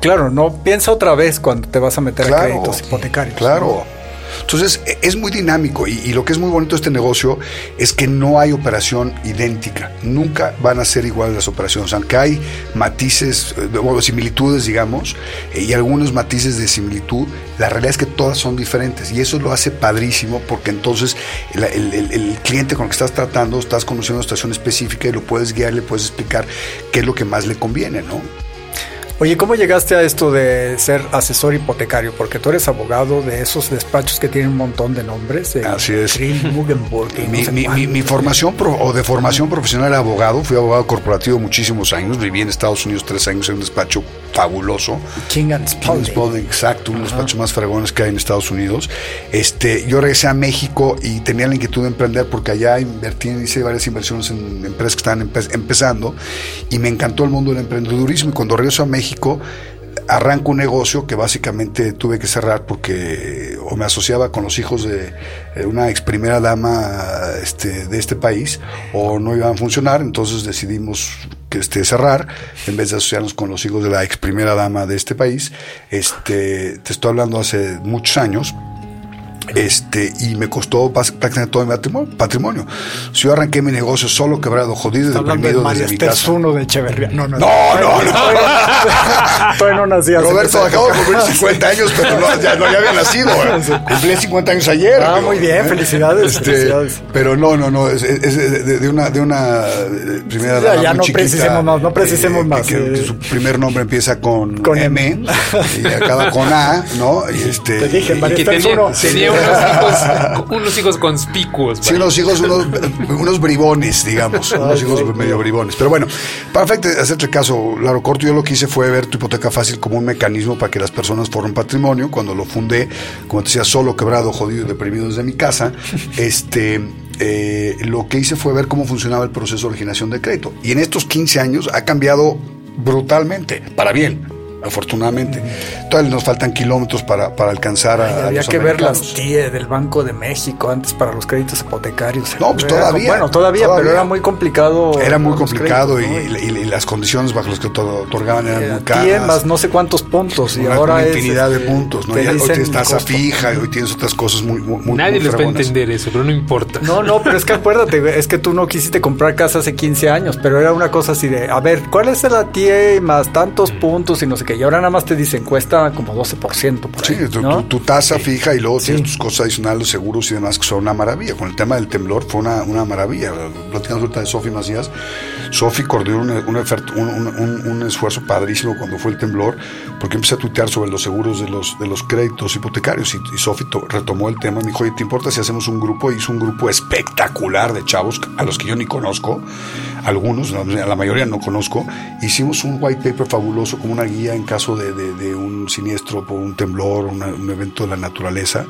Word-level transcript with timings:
Claro, 0.01 0.31
no 0.31 0.63
piensa 0.63 0.91
otra 0.91 1.13
vez 1.13 1.39
cuando 1.39 1.67
te 1.69 1.77
vas 1.77 1.95
a 1.99 2.01
meter 2.01 2.33
a 2.33 2.45
créditos 2.45 2.81
hipotecarios. 2.81 3.37
Claro. 3.37 3.83
Entonces, 4.41 4.81
e, 4.85 4.97
es 5.01 5.15
muy 5.15 5.31
dinámico 5.31 5.87
y, 5.87 6.13
lo 6.13 6.25
que 6.25 6.33
es 6.33 6.39
muy 6.39 6.49
bonito 6.49 6.71
de 6.71 6.77
este 6.77 6.89
negocio 6.89 7.37
es 7.77 7.93
que 7.93 8.07
no 8.07 8.39
hay 8.39 8.51
operación 8.51 9.13
idéntica. 9.23 9.91
Nunca 10.03 10.55
van 10.61 10.79
a 10.79 10.85
ser 10.85 11.05
iguales 11.05 11.35
las 11.35 11.47
operaciones, 11.47 11.93
aunque 11.93 12.17
hay 12.17 12.41
matices 12.75 13.55
eh, 13.57 13.77
o 13.77 14.01
similitudes, 14.01 14.65
digamos, 14.65 15.15
eh, 15.53 15.61
y 15.61 15.73
algunos 15.73 16.13
matices 16.13 16.57
de 16.57 16.67
similitud, 16.67 17.27
la 17.57 17.69
realidad 17.69 17.91
es 17.91 17.97
que 17.97 18.05
todas 18.05 18.37
son 18.37 18.55
diferentes 18.55 19.11
y 19.11 19.21
eso 19.21 19.39
lo 19.39 19.51
hace 19.51 19.71
padrísimo 19.71 20.41
porque 20.47 20.69
entonces 20.71 21.15
el, 21.53 21.63
el 21.63 22.37
cliente 22.43 22.75
con 22.75 22.85
el 22.85 22.89
que 22.89 22.93
estás 22.93 23.13
tratando, 23.13 23.59
estás 23.59 23.85
conociendo 23.85 24.19
una 24.19 24.23
situación 24.23 24.51
específica 24.51 25.07
y 25.07 25.11
lo 25.11 25.21
puedes 25.21 25.53
guiar, 25.53 25.73
le 25.73 25.81
puedes 25.81 26.07
explicar 26.07 26.45
qué 26.91 26.99
es 26.99 27.05
lo 27.05 27.15
que 27.15 27.25
más 27.25 27.47
le 27.47 27.55
conviene, 27.55 28.01
¿no? 28.01 28.46
Oye, 29.19 29.35
¿cómo 29.35 29.55
llegaste 29.55 29.95
a 29.95 30.03
esto 30.03 30.31
de 30.31 30.77
ser 30.77 31.01
asesor 31.11 31.55
hipotecario? 31.55 32.13
Porque 32.13 32.37
tú 32.37 32.49
eres 32.49 32.67
abogado 32.67 33.23
de 33.23 33.41
esos 33.41 33.71
despachos 33.71 34.19
que 34.19 34.27
tienen 34.27 34.51
un 34.51 34.57
montón 34.57 34.93
de 34.93 35.03
nombres. 35.03 35.55
Así 35.55 35.93
es. 35.93 36.19
mi, 36.19 38.01
formación 38.03 38.53
o 38.59 38.93
de 38.93 39.03
formación 39.03 39.49
profesional 39.49 39.87
era 39.87 39.97
abogado. 39.97 40.43
Fui 40.43 40.55
abogado 40.55 40.85
corporativo 40.85 41.39
muchísimos 41.39 41.93
años. 41.93 42.19
Viví 42.19 42.41
en 42.41 42.49
Estados 42.49 42.85
Unidos 42.85 43.05
tres 43.07 43.27
años 43.27 43.49
en 43.49 43.55
un 43.55 43.61
despacho 43.61 44.03
fabuloso. 44.33 44.99
King 45.29 45.51
and 45.51 45.67
Spalding. 45.67 46.45
exacto, 46.45 46.91
uno 46.91 46.99
de 46.99 47.05
los 47.05 47.11
despachos 47.11 47.39
más 47.39 47.51
fregones 47.51 47.91
que 47.91 48.03
hay 48.03 48.09
en 48.09 48.17
Estados 48.17 48.51
Unidos. 48.51 48.87
Este, 49.31 49.87
yo 49.87 49.99
regresé 49.99 50.27
a 50.27 50.35
México 50.35 50.95
y 51.01 51.21
tenía 51.21 51.47
la 51.47 51.55
inquietud 51.55 51.81
de 51.81 51.87
emprender 51.87 52.27
porque 52.27 52.51
allá 52.51 52.79
invertí, 52.79 53.29
hice 53.29 53.63
varias 53.63 53.87
inversiones 53.87 54.29
en 54.29 54.63
empresas 54.63 54.95
que 54.95 54.99
estaban 54.99 55.21
empezando 55.21 56.15
y 56.69 56.77
me 56.77 56.87
encantó 56.87 57.23
el 57.23 57.31
mundo 57.31 57.49
del 57.49 57.61
emprendedurismo. 57.61 58.29
Y 58.29 58.33
cuando 58.33 58.55
regreso 58.55 58.83
a 58.83 58.85
México, 58.85 59.06
México, 59.07 59.39
arranco 60.09 60.51
un 60.51 60.57
negocio 60.57 61.07
que 61.07 61.15
básicamente 61.15 61.93
tuve 61.93 62.19
que 62.19 62.27
cerrar 62.27 62.65
porque 62.65 63.57
o 63.61 63.77
me 63.77 63.85
asociaba 63.85 64.33
con 64.33 64.43
los 64.43 64.59
hijos 64.59 64.83
de 64.83 65.13
una 65.65 65.89
ex 65.89 66.01
primera 66.01 66.41
dama 66.41 66.81
este, 67.41 67.87
de 67.87 67.97
este 67.97 68.17
país 68.17 68.59
o 68.93 69.17
no 69.17 69.35
iban 69.35 69.53
a 69.53 69.57
funcionar, 69.57 70.01
entonces 70.01 70.43
decidimos 70.43 71.09
que 71.49 71.59
este, 71.59 71.85
cerrar 71.85 72.27
en 72.67 72.75
vez 72.75 72.89
de 72.89 72.97
asociarnos 72.97 73.33
con 73.33 73.49
los 73.49 73.65
hijos 73.65 73.81
de 73.81 73.89
la 73.89 74.03
ex 74.03 74.17
primera 74.17 74.55
dama 74.55 74.85
de 74.85 74.97
este 74.97 75.15
país. 75.15 75.53
Este, 75.89 76.79
te 76.79 76.91
estoy 76.91 77.09
hablando 77.09 77.39
hace 77.39 77.79
muchos 77.83 78.17
años 78.17 78.53
este, 79.55 80.13
y 80.19 80.35
me 80.35 80.49
costó 80.49 80.91
prácticamente 80.91 81.47
todo 81.47 81.65
mi 81.65 81.75
patrimonio. 82.15 82.65
Si 83.13 83.23
yo 83.23 83.33
arranqué 83.33 83.61
mi 83.61 83.71
negocio 83.71 84.07
solo, 84.07 84.41
quebrado, 84.41 84.75
jodido 84.75 85.11
y 85.11 85.13
deprimido 85.13 85.63
de 85.63 85.79
desde 85.79 85.91
mi 85.91 85.97
casa. 85.97 86.31
uno 86.31 86.53
de 86.53 86.63
Echeverría. 86.63 87.09
No, 87.09 87.27
no, 87.27 87.37
no. 87.37 87.47
no, 87.79 88.03
no, 88.03 88.13
Todavía 89.57 89.85
no. 89.85 89.87
Roberto, 90.21 90.63
acabo 90.63 90.87
de 90.87 90.93
cumplir 90.93 91.21
50 91.21 91.67
años, 91.67 91.93
pero 91.95 92.19
no, 92.19 92.41
ya, 92.41 92.55
no 92.55 92.65
había 92.65 92.93
nacido. 92.93 93.29
Cumplí 93.87 94.15
50 94.17 94.51
años 94.51 94.67
ayer. 94.67 95.01
Ah, 95.01 95.21
muy 95.21 95.39
bien, 95.39 95.57
¿eh? 95.57 95.63
felicidades, 95.63 96.35
este, 96.35 96.45
felicidades. 96.45 97.01
Pero 97.13 97.35
no, 97.35 97.57
no, 97.57 97.71
no, 97.71 97.89
es, 97.89 98.03
es 98.03 98.65
de, 98.65 98.89
una, 98.89 99.09
de 99.09 99.21
una 99.21 99.63
primera 100.27 100.59
dama 100.59 100.81
Ya, 100.81 100.93
no 100.93 101.03
precisemos 101.03 101.63
más, 101.63 101.81
no 101.81 101.93
precisemos 101.93 102.41
eh, 102.41 102.47
más. 102.47 102.67
Que, 102.67 103.03
su 103.05 103.17
primer 103.17 103.59
nombre 103.59 103.81
empieza 103.83 104.19
con, 104.19 104.57
con 104.57 104.77
M, 104.77 105.23
y 105.81 105.87
acaba 105.87 106.31
con 106.31 106.51
A, 106.51 106.83
¿no? 106.97 107.23
Y 107.31 107.49
este, 107.49 107.79
Te 107.79 107.87
dije, 107.87 108.15
María, 108.15 108.45
tenía, 108.45 109.31
unos 110.49 110.77
hijos, 110.77 110.97
conspicuos. 110.97 111.79
Sí, 111.81 111.93
unos 111.95 112.17
hijos, 112.17 112.39
unos, 112.41 113.39
bribones, 113.39 114.05
digamos. 114.05 114.51
unos 114.51 114.81
hijos 114.81 115.15
medio 115.15 115.37
bribones. 115.37 115.75
Pero 115.75 115.89
bueno, 115.89 116.07
para 116.51 116.65
hacerte 116.65 117.29
caso, 117.29 117.75
largo 117.81 118.03
corto, 118.03 118.27
yo 118.27 118.33
lo 118.33 118.43
que 118.43 118.53
hice 118.53 118.67
fue 118.67 118.89
ver 118.89 119.07
tu 119.07 119.17
hipoteca 119.17 119.51
fácil 119.51 119.79
como 119.79 119.97
un 119.97 120.05
mecanismo 120.05 120.57
para 120.57 120.71
que 120.71 120.79
las 120.79 120.91
personas 120.91 121.29
formen 121.29 121.53
patrimonio. 121.53 122.09
Cuando 122.09 122.33
lo 122.35 122.45
fundé, 122.45 122.89
como 123.27 123.41
te 123.41 123.49
decía, 123.49 123.63
solo, 123.63 123.95
quebrado, 123.95 124.31
jodido 124.31 124.65
y 124.65 124.67
deprimido 124.67 125.07
desde 125.07 125.23
mi 125.23 125.33
casa, 125.33 125.73
este. 126.17 126.81
Eh, 127.19 127.75
lo 127.79 128.07
que 128.07 128.19
hice 128.19 128.35
fue 128.35 128.53
ver 128.53 128.67
cómo 128.67 128.85
funcionaba 128.85 129.23
el 129.23 129.31
proceso 129.31 129.61
de 129.61 129.69
originación 129.69 130.11
de 130.11 130.21
crédito. 130.21 130.53
Y 130.61 130.71
en 130.71 130.77
estos 130.77 131.05
15 131.05 131.39
años 131.39 131.67
ha 131.73 131.83
cambiado 131.83 132.37
brutalmente, 132.77 133.63
para 133.75 133.91
bien. 133.91 134.36
Afortunadamente. 134.63 135.41
Todavía 135.89 136.11
nos 136.11 136.23
faltan 136.23 136.53
kilómetros 136.53 137.03
para, 137.03 137.35
para 137.35 137.51
alcanzar 137.51 138.01
a. 138.01 138.27
había 138.27 138.43
que 138.43 138.59
ver 138.59 138.81
las 138.81 139.13
TIE 139.13 139.49
del 139.49 139.67
Banco 139.67 140.03
de 140.03 140.13
México 140.13 140.69
antes 140.69 140.93
para 140.93 141.13
los 141.13 141.25
créditos 141.25 141.61
hipotecarios. 141.61 142.35
No, 142.39 142.53
pues 142.53 142.67
todavía. 142.67 143.09
Bueno, 143.09 143.29
todavía, 143.29 143.67
pero 143.75 143.91
era 143.91 144.03
muy 144.03 144.19
complicado. 144.19 144.99
Era 144.99 145.17
muy 145.17 145.35
complicado 145.35 145.99
y, 145.99 146.65
las 146.67 146.85
condiciones 146.85 147.33
bajo 147.33 147.49
las 147.49 147.59
que 147.59 147.67
otorgaban 147.67 148.47
eran 148.47 148.71
muy 148.73 148.83
caras. 148.83 149.05
TIE 149.05 149.19
más 149.19 149.45
no 149.45 149.57
sé 149.57 149.69
cuántos 149.69 150.03
puntos 150.03 150.57
y 150.57 150.65
ahora 150.65 150.95
una 150.95 151.07
infinidad 151.07 151.49
de 151.49 151.59
puntos. 151.59 152.07
¿no? 152.07 152.15
hoy 152.15 152.39
tienes 152.39 152.71
tasa 152.71 152.99
fija 152.99 153.53
y 153.53 153.57
hoy 153.57 153.69
tienes 153.69 153.93
otras 153.93 154.13
cosas 154.13 154.41
muy. 154.41 154.61
muy 154.61 154.97
Nadie 154.97 155.19
les 155.19 155.33
va 155.33 155.39
a 155.39 155.43
entender 155.43 155.89
eso, 155.91 156.09
pero 156.11 156.23
no 156.23 156.31
importa. 156.31 156.79
No, 156.81 157.03
no, 157.03 157.21
pero 157.21 157.37
es 157.37 157.45
que 157.45 157.53
acuérdate, 157.53 158.17
es 158.17 158.27
que 158.27 158.37
tú 158.37 158.53
no 158.53 158.67
quisiste 158.67 159.01
comprar 159.01 159.35
casa 159.35 159.59
hace 159.59 159.75
15 159.75 160.09
años, 160.09 160.39
pero 160.41 160.59
era 160.59 160.73
una 160.73 160.91
cosa 160.91 161.13
así 161.13 161.27
de, 161.27 161.49
a 161.49 161.59
ver, 161.59 161.83
¿cuál 161.89 162.09
es 162.09 162.23
la 162.23 162.45
TIE 162.45 162.99
más 163.01 163.31
tantos 163.31 163.71
puntos 163.71 164.21
y 164.23 164.27
no 164.27 164.35
sé 164.35 164.45
qué? 164.47 164.55
Y 164.55 164.63
ahora 164.63 164.77
nada 164.77 164.89
más 164.89 165.05
te 165.05 165.15
dicen, 165.15 165.43
cuesta 165.43 165.91
como 165.91 166.15
12%. 166.15 166.79
Por 166.79 167.05
sí, 167.05 167.15
tu, 167.69 167.79
tasa 167.81 168.17
fija 168.17 168.55
y 168.55 168.59
luego 168.59 168.79
tienes 168.79 169.03
tus 169.03 169.17
cosas 169.17 169.41
adicionales, 169.41 169.79
los 169.79 169.89
seguros 169.89 170.31
y 170.31 170.35
demás, 170.35 170.57
que 170.57 170.65
son 170.65 170.79
una 170.79 170.93
maravilla. 170.93 171.35
Con 171.35 171.49
el 171.49 171.55
tema 171.55 171.75
del 171.75 171.87
temblor 171.87 172.23
fue 172.27 172.41
una, 172.41 172.63
una 172.63 172.85
maravilla. 172.85 173.31
Platicamos 173.69 174.03
ahorita 174.03 174.21
de 174.21 174.25
Sofi 174.25 174.49
Macías. 174.49 174.89
Sofi 175.51 175.83
coordinó 175.83 176.21
un, 176.21 176.31
un, 176.31 177.67
un, 177.67 177.87
esfuerzo 177.87 178.25
padrísimo 178.25 178.75
cuando 178.77 178.97
fue 178.97 179.11
el 179.11 179.17
temblor, 179.17 179.57
porque 179.99 180.15
empecé 180.15 180.35
a 180.35 180.37
tuitear 180.37 180.69
sobre 180.69 180.89
los 180.89 181.03
seguros 181.03 181.39
de 181.39 181.49
los, 181.49 181.77
de 181.79 181.87
los 181.87 182.03
créditos 182.03 182.55
hipotecarios 182.55 183.13
y, 183.13 183.35
y 183.35 183.37
Sofi 183.37 183.65
retomó 183.89 184.29
el 184.29 184.39
tema. 184.39 184.61
Me 184.61 184.67
dijo, 184.67 184.83
oye, 184.83 184.93
¿te 184.95 185.03
importa 185.03 185.29
si 185.29 185.39
hacemos 185.39 185.67
un 185.67 185.79
grupo? 185.79 186.11
Hizo 186.11 186.31
un 186.31 186.39
grupo 186.39 186.69
espectacular 186.69 187.73
de 187.73 187.83
chavos 187.85 188.19
a 188.37 188.43
los 188.43 188.57
que 188.57 188.67
yo 188.67 188.75
ni 188.75 188.85
conozco, 188.85 189.41
algunos, 190.05 190.53
a 190.53 190.63
la 190.63 190.95
mayoría 190.95 191.25
no 191.25 191.39
conozco. 191.39 191.85
Hicimos 192.21 192.63
un 192.63 192.77
white 192.81 193.01
paper 193.11 193.27
fabuloso 193.27 193.77
como 193.77 193.93
una 193.93 194.03
guía 194.03 194.36
en 194.37 194.43
caso 194.43 194.75
de 194.75 194.93
de, 194.93 195.35
un 195.35 195.69
siniestro 195.69 196.23
por 196.23 196.39
un 196.39 196.55
temblor, 196.55 197.05
un 197.05 197.49
evento 197.49 197.83
de 197.83 197.89
la 197.89 197.97
naturaleza, 197.97 198.65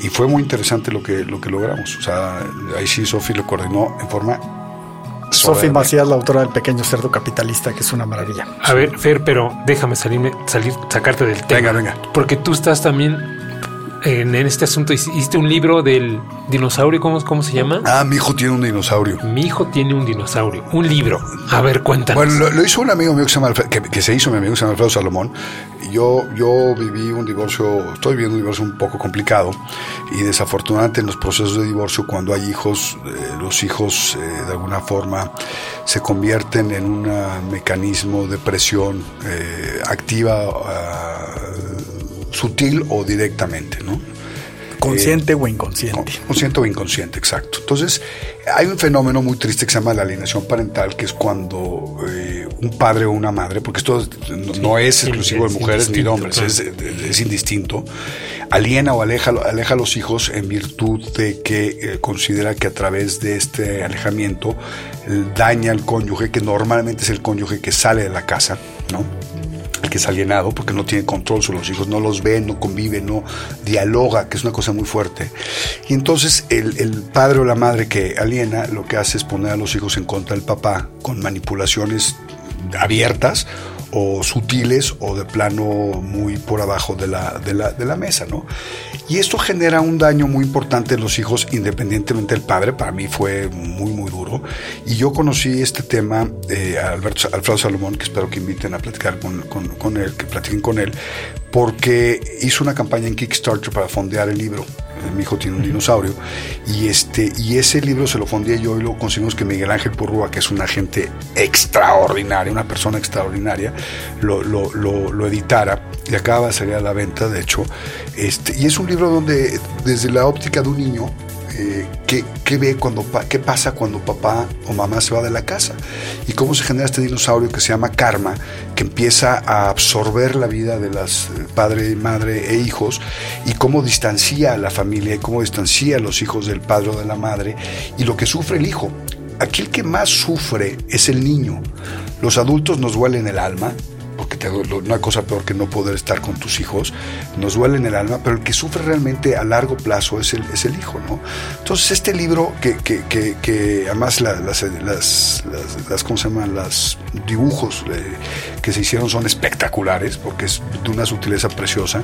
y 0.00 0.08
fue 0.08 0.26
muy 0.26 0.42
interesante 0.42 0.90
lo 0.90 1.02
que, 1.02 1.24
lo 1.24 1.40
que 1.40 1.50
logramos. 1.50 1.96
O 1.96 2.02
sea, 2.02 2.40
ahí 2.76 2.86
sí 2.86 3.06
Sofi 3.06 3.34
lo 3.34 3.46
coordinó 3.46 3.96
en 4.00 4.08
forma 4.08 4.40
Sofi 5.30 5.70
Macías, 5.70 6.06
la 6.08 6.16
autora 6.16 6.40
del 6.40 6.50
Pequeño 6.50 6.82
Cerdo 6.84 7.10
Capitalista, 7.10 7.72
que 7.72 7.80
es 7.80 7.92
una 7.92 8.04
maravilla. 8.04 8.46
A 8.62 8.74
ver, 8.74 8.98
Fer, 8.98 9.22
pero 9.22 9.52
déjame 9.64 9.96
salirme, 9.96 10.32
salir, 10.46 10.72
sacarte 10.88 11.24
del 11.24 11.46
tema. 11.46 11.60
Venga, 11.60 11.72
venga. 11.72 11.96
Porque 12.12 12.36
tú 12.36 12.52
estás 12.52 12.82
también 12.82 13.39
en, 14.04 14.34
este 14.34 14.64
asunto 14.64 14.92
hiciste 14.92 15.38
un 15.38 15.48
libro 15.48 15.82
del 15.82 16.20
dinosaurio, 16.48 17.00
¿cómo, 17.00 17.22
¿cómo 17.24 17.42
se 17.42 17.52
llama? 17.52 17.82
Ah, 17.84 18.04
mi 18.04 18.16
hijo 18.16 18.34
tiene 18.34 18.54
un 18.54 18.62
dinosaurio. 18.62 19.18
Mi 19.22 19.42
hijo 19.42 19.66
tiene 19.68 19.94
un 19.94 20.04
dinosaurio, 20.04 20.64
un 20.72 20.88
libro. 20.88 21.20
A 21.50 21.60
ver, 21.60 21.82
cuéntanos. 21.82 22.24
Bueno, 22.24 22.50
lo, 22.50 22.64
hizo 22.64 22.80
un 22.80 22.90
amigo 22.90 23.14
mío 23.14 23.24
que 23.24 23.30
se 23.30 23.40
llama 23.40 23.52
que, 23.52 24.02
se 24.02 24.14
hizo 24.14 24.30
mi 24.30 24.38
amigo 24.38 24.52
que 24.52 24.56
se 24.56 24.60
llama 24.62 24.72
Alfredo 24.72 24.90
Salomón. 24.90 25.32
Yo, 25.90 26.24
yo 26.34 26.74
viví 26.76 27.10
un 27.10 27.26
divorcio, 27.26 27.92
estoy 27.94 28.12
viviendo 28.12 28.36
un 28.36 28.42
divorcio 28.42 28.64
un 28.64 28.78
poco 28.78 28.96
complicado 28.98 29.50
y 30.12 30.22
desafortunadamente 30.22 31.00
en 31.00 31.06
los 31.06 31.16
procesos 31.16 31.56
de 31.56 31.64
divorcio 31.64 32.06
cuando 32.06 32.32
hay 32.32 32.48
hijos, 32.48 32.96
eh, 33.04 33.34
los 33.40 33.64
hijos 33.64 34.16
eh, 34.16 34.44
de 34.46 34.52
alguna 34.52 34.80
forma 34.80 35.32
se 35.84 36.00
convierten 36.00 36.70
en 36.70 36.84
un 36.84 37.50
mecanismo 37.50 38.28
de 38.28 38.38
presión 38.38 39.02
eh, 39.24 39.80
activa. 39.86 41.09
Sutil 42.30 42.84
o 42.88 43.04
directamente, 43.04 43.78
¿no? 43.84 44.00
Consciente 44.80 45.34
o 45.34 45.46
inconsciente. 45.46 46.12
Consciente 46.26 46.58
o 46.58 46.64
inconsciente, 46.64 47.18
exacto. 47.18 47.58
Entonces, 47.60 48.00
hay 48.56 48.66
un 48.66 48.78
fenómeno 48.78 49.20
muy 49.20 49.36
triste 49.36 49.66
que 49.66 49.72
se 49.72 49.78
llama 49.78 49.92
la 49.92 50.02
alienación 50.02 50.46
parental, 50.46 50.96
que 50.96 51.04
es 51.04 51.12
cuando 51.12 51.98
eh, 52.08 52.48
un 52.62 52.70
padre 52.78 53.04
o 53.04 53.10
una 53.10 53.30
madre, 53.30 53.60
porque 53.60 53.78
esto 53.78 54.06
no, 54.60 54.78
es 54.78 55.04
exclusivo 55.04 55.46
de 55.46 55.52
mujeres 55.52 55.90
ni 55.90 56.02
de 56.02 56.08
hombres, 56.08 56.38
es, 56.38 57.20
indistinto, 57.20 57.84
aliena 58.50 58.94
o 58.94 59.02
aleja, 59.02 59.32
aleja 59.32 59.74
a 59.74 59.76
los 59.76 59.98
hijos 59.98 60.30
en 60.34 60.48
virtud 60.48 61.06
de 61.12 61.42
que 61.42 61.66
eh, 61.68 61.98
considera 62.00 62.54
que 62.54 62.68
a 62.68 62.72
través 62.72 63.20
de 63.20 63.36
este 63.36 63.84
alejamiento 63.84 64.56
daña 65.36 65.72
al 65.72 65.84
cónyuge, 65.84 66.30
que 66.30 66.40
normalmente 66.40 67.02
es 67.02 67.10
el 67.10 67.20
cónyuge 67.20 67.60
que 67.60 67.70
sale 67.70 68.04
de 68.04 68.10
la 68.10 68.24
casa, 68.24 68.56
¿no? 68.92 69.04
Que 69.88 69.98
es 69.98 70.06
alienado 70.06 70.52
porque 70.52 70.72
no 70.72 70.84
tiene 70.84 71.04
control 71.04 71.42
sobre 71.42 71.60
los 71.60 71.70
hijos, 71.70 71.88
no 71.88 72.00
los 72.00 72.22
ve, 72.22 72.40
no 72.40 72.60
convive, 72.60 73.00
no 73.00 73.24
dialoga, 73.64 74.28
que 74.28 74.36
es 74.36 74.44
una 74.44 74.52
cosa 74.52 74.72
muy 74.72 74.84
fuerte. 74.84 75.30
Y 75.88 75.94
entonces 75.94 76.44
el, 76.50 76.78
el, 76.78 77.02
padre 77.02 77.40
o 77.40 77.44
la 77.44 77.54
madre 77.54 77.88
que 77.88 78.16
aliena 78.18 78.66
lo 78.66 78.84
que 78.84 78.96
hace 78.96 79.18
es 79.18 79.24
poner 79.24 79.52
a 79.52 79.56
los 79.56 79.74
hijos 79.74 79.96
en 79.96 80.04
contra 80.04 80.36
del 80.36 80.44
papá 80.44 80.88
con 81.02 81.20
manipulaciones 81.20 82.16
abiertas 82.78 83.46
o 83.92 84.22
sutiles 84.22 84.94
o 85.00 85.16
de 85.16 85.24
plano 85.24 85.64
muy 85.64 86.36
por 86.36 86.60
abajo 86.60 86.94
de 86.94 87.06
la, 87.06 87.38
de 87.38 87.54
la, 87.54 87.72
de 87.72 87.84
la 87.84 87.96
mesa, 87.96 88.26
¿no? 88.26 88.46
Y 89.08 89.18
esto 89.18 89.38
genera 89.38 89.80
un 89.80 89.98
daño 89.98 90.28
muy 90.28 90.44
importante 90.44 90.94
en 90.94 91.00
los 91.00 91.18
hijos, 91.18 91.48
independientemente 91.50 92.34
del 92.34 92.44
padre. 92.44 92.72
Para 92.72 92.92
mí 92.92 93.08
fue 93.08 93.48
muy, 93.48 93.90
muy 93.90 94.08
duro. 94.08 94.42
Y 94.86 94.94
yo 94.94 95.12
conocí 95.12 95.60
este 95.60 95.82
tema 95.82 96.30
eh, 96.48 96.78
a 96.78 96.92
Alberto, 96.92 97.28
Alfredo 97.32 97.58
Salomón, 97.58 97.96
que 97.96 98.04
espero 98.04 98.30
que 98.30 98.38
inviten 98.38 98.72
a 98.74 98.78
platicar 98.78 99.18
con, 99.18 99.42
con, 99.42 99.66
con 99.68 99.96
él, 99.96 100.14
que 100.16 100.26
platiquen 100.26 100.60
con 100.60 100.78
él, 100.78 100.92
porque 101.50 102.20
hizo 102.42 102.62
una 102.62 102.74
campaña 102.74 103.08
en 103.08 103.16
Kickstarter 103.16 103.72
para 103.72 103.88
fondear 103.88 104.28
el 104.28 104.38
libro. 104.38 104.64
Mi 105.14 105.22
hijo 105.22 105.36
tiene 105.36 105.56
un 105.56 105.62
dinosaurio 105.62 106.14
y 106.66 106.88
este 106.88 107.32
y 107.36 107.58
ese 107.58 107.80
libro 107.80 108.06
se 108.06 108.18
lo 108.18 108.26
fondeé 108.26 108.60
yo 108.60 108.78
y 108.78 108.82
lo 108.82 108.96
conseguimos 108.98 109.34
que 109.34 109.44
Miguel 109.44 109.70
Ángel 109.70 109.92
Porrúa, 109.92 110.30
que 110.30 110.38
es 110.38 110.50
una 110.50 110.66
gente 110.66 111.08
extraordinaria, 111.34 112.52
una 112.52 112.64
persona 112.64 112.98
extraordinaria, 112.98 113.72
lo, 114.20 114.42
lo, 114.42 114.72
lo, 114.74 115.12
lo 115.12 115.26
editara 115.26 115.82
y 116.10 116.14
acaba 116.14 116.48
de 116.48 116.52
salir 116.52 116.74
a 116.74 116.80
la 116.80 116.92
venta, 116.92 117.28
de 117.28 117.40
hecho. 117.40 117.64
Este, 118.16 118.56
y 118.56 118.66
es 118.66 118.78
un 118.78 118.86
libro 118.86 119.10
donde, 119.10 119.58
desde 119.84 120.10
la 120.10 120.26
óptica 120.26 120.62
de 120.62 120.68
un 120.68 120.78
niño, 120.78 121.10
eh, 121.60 121.86
qué, 122.06 122.56
ve 122.56 122.76
cuando 122.76 123.04
qué 123.28 123.38
pasa 123.38 123.72
cuando 123.72 123.98
papá 123.98 124.46
o 124.66 124.72
mamá 124.72 125.00
se 125.00 125.14
va 125.14 125.22
de 125.22 125.30
la 125.30 125.44
casa 125.44 125.74
y 126.26 126.32
cómo 126.32 126.54
se 126.54 126.64
genera 126.64 126.86
este 126.86 127.02
dinosaurio 127.02 127.50
que 127.50 127.60
se 127.60 127.68
llama 127.68 127.92
karma 127.92 128.34
que 128.74 128.82
empieza 128.82 129.38
a 129.38 129.68
absorber 129.68 130.36
la 130.36 130.46
vida 130.46 130.78
de 130.78 130.90
las 130.90 131.26
eh, 131.26 131.46
padre 131.54 131.94
madre 131.96 132.50
e 132.50 132.58
hijos 132.58 133.00
y 133.46 133.52
cómo 133.52 133.82
distancia 133.82 134.54
a 134.54 134.58
la 134.58 134.70
familia 134.70 135.14
y 135.14 135.18
cómo 135.18 135.42
distancia 135.42 135.96
a 135.96 136.00
los 136.00 136.22
hijos 136.22 136.46
del 136.46 136.60
padre 136.60 136.90
o 136.90 136.98
de 136.98 137.04
la 137.04 137.14
madre 137.14 137.56
y 137.98 138.04
lo 138.04 138.16
que 138.16 138.26
sufre 138.26 138.58
el 138.58 138.66
hijo. 138.66 138.90
Aquí 139.38 139.62
el 139.62 139.70
que 139.70 139.82
más 139.82 140.08
sufre 140.08 140.76
es 140.88 141.08
el 141.08 141.24
niño. 141.24 141.62
Los 142.20 142.36
adultos 142.36 142.78
nos 142.78 142.94
duelen 142.94 143.26
el 143.26 143.38
alma 143.38 143.72
porque 144.20 144.36
te, 144.36 144.50
no 144.50 144.94
hay 144.94 145.00
cosa 145.00 145.22
peor 145.22 145.46
que 145.46 145.54
no 145.54 145.70
poder 145.70 145.94
estar 145.94 146.20
con 146.20 146.34
tus 146.34 146.60
hijos, 146.60 146.92
nos 147.38 147.54
duele 147.54 147.78
en 147.78 147.86
el 147.86 147.94
alma, 147.94 148.20
pero 148.22 148.36
el 148.36 148.42
que 148.42 148.52
sufre 148.52 148.82
realmente 148.82 149.34
a 149.34 149.44
largo 149.44 149.78
plazo 149.78 150.20
es 150.20 150.34
el, 150.34 150.44
es 150.52 150.66
el 150.66 150.78
hijo, 150.78 151.00
¿no? 151.08 151.20
Entonces, 151.58 151.92
este 151.92 152.12
libro, 152.12 152.52
que, 152.60 152.76
que, 152.76 153.02
que, 153.40 153.84
además 153.86 154.20
las, 154.20 154.42
las, 154.42 155.42
las, 155.88 156.04
¿cómo 156.04 156.18
se 156.18 156.28
llaman? 156.28 156.54
Los 156.54 156.98
dibujos 157.26 157.82
eh, 157.90 158.12
que 158.60 158.72
se 158.74 158.80
hicieron 158.80 159.08
son 159.08 159.24
espectaculares, 159.24 160.18
porque 160.18 160.44
es 160.44 160.60
de 160.84 160.90
una 160.90 161.06
sutileza 161.06 161.48
preciosa, 161.48 162.02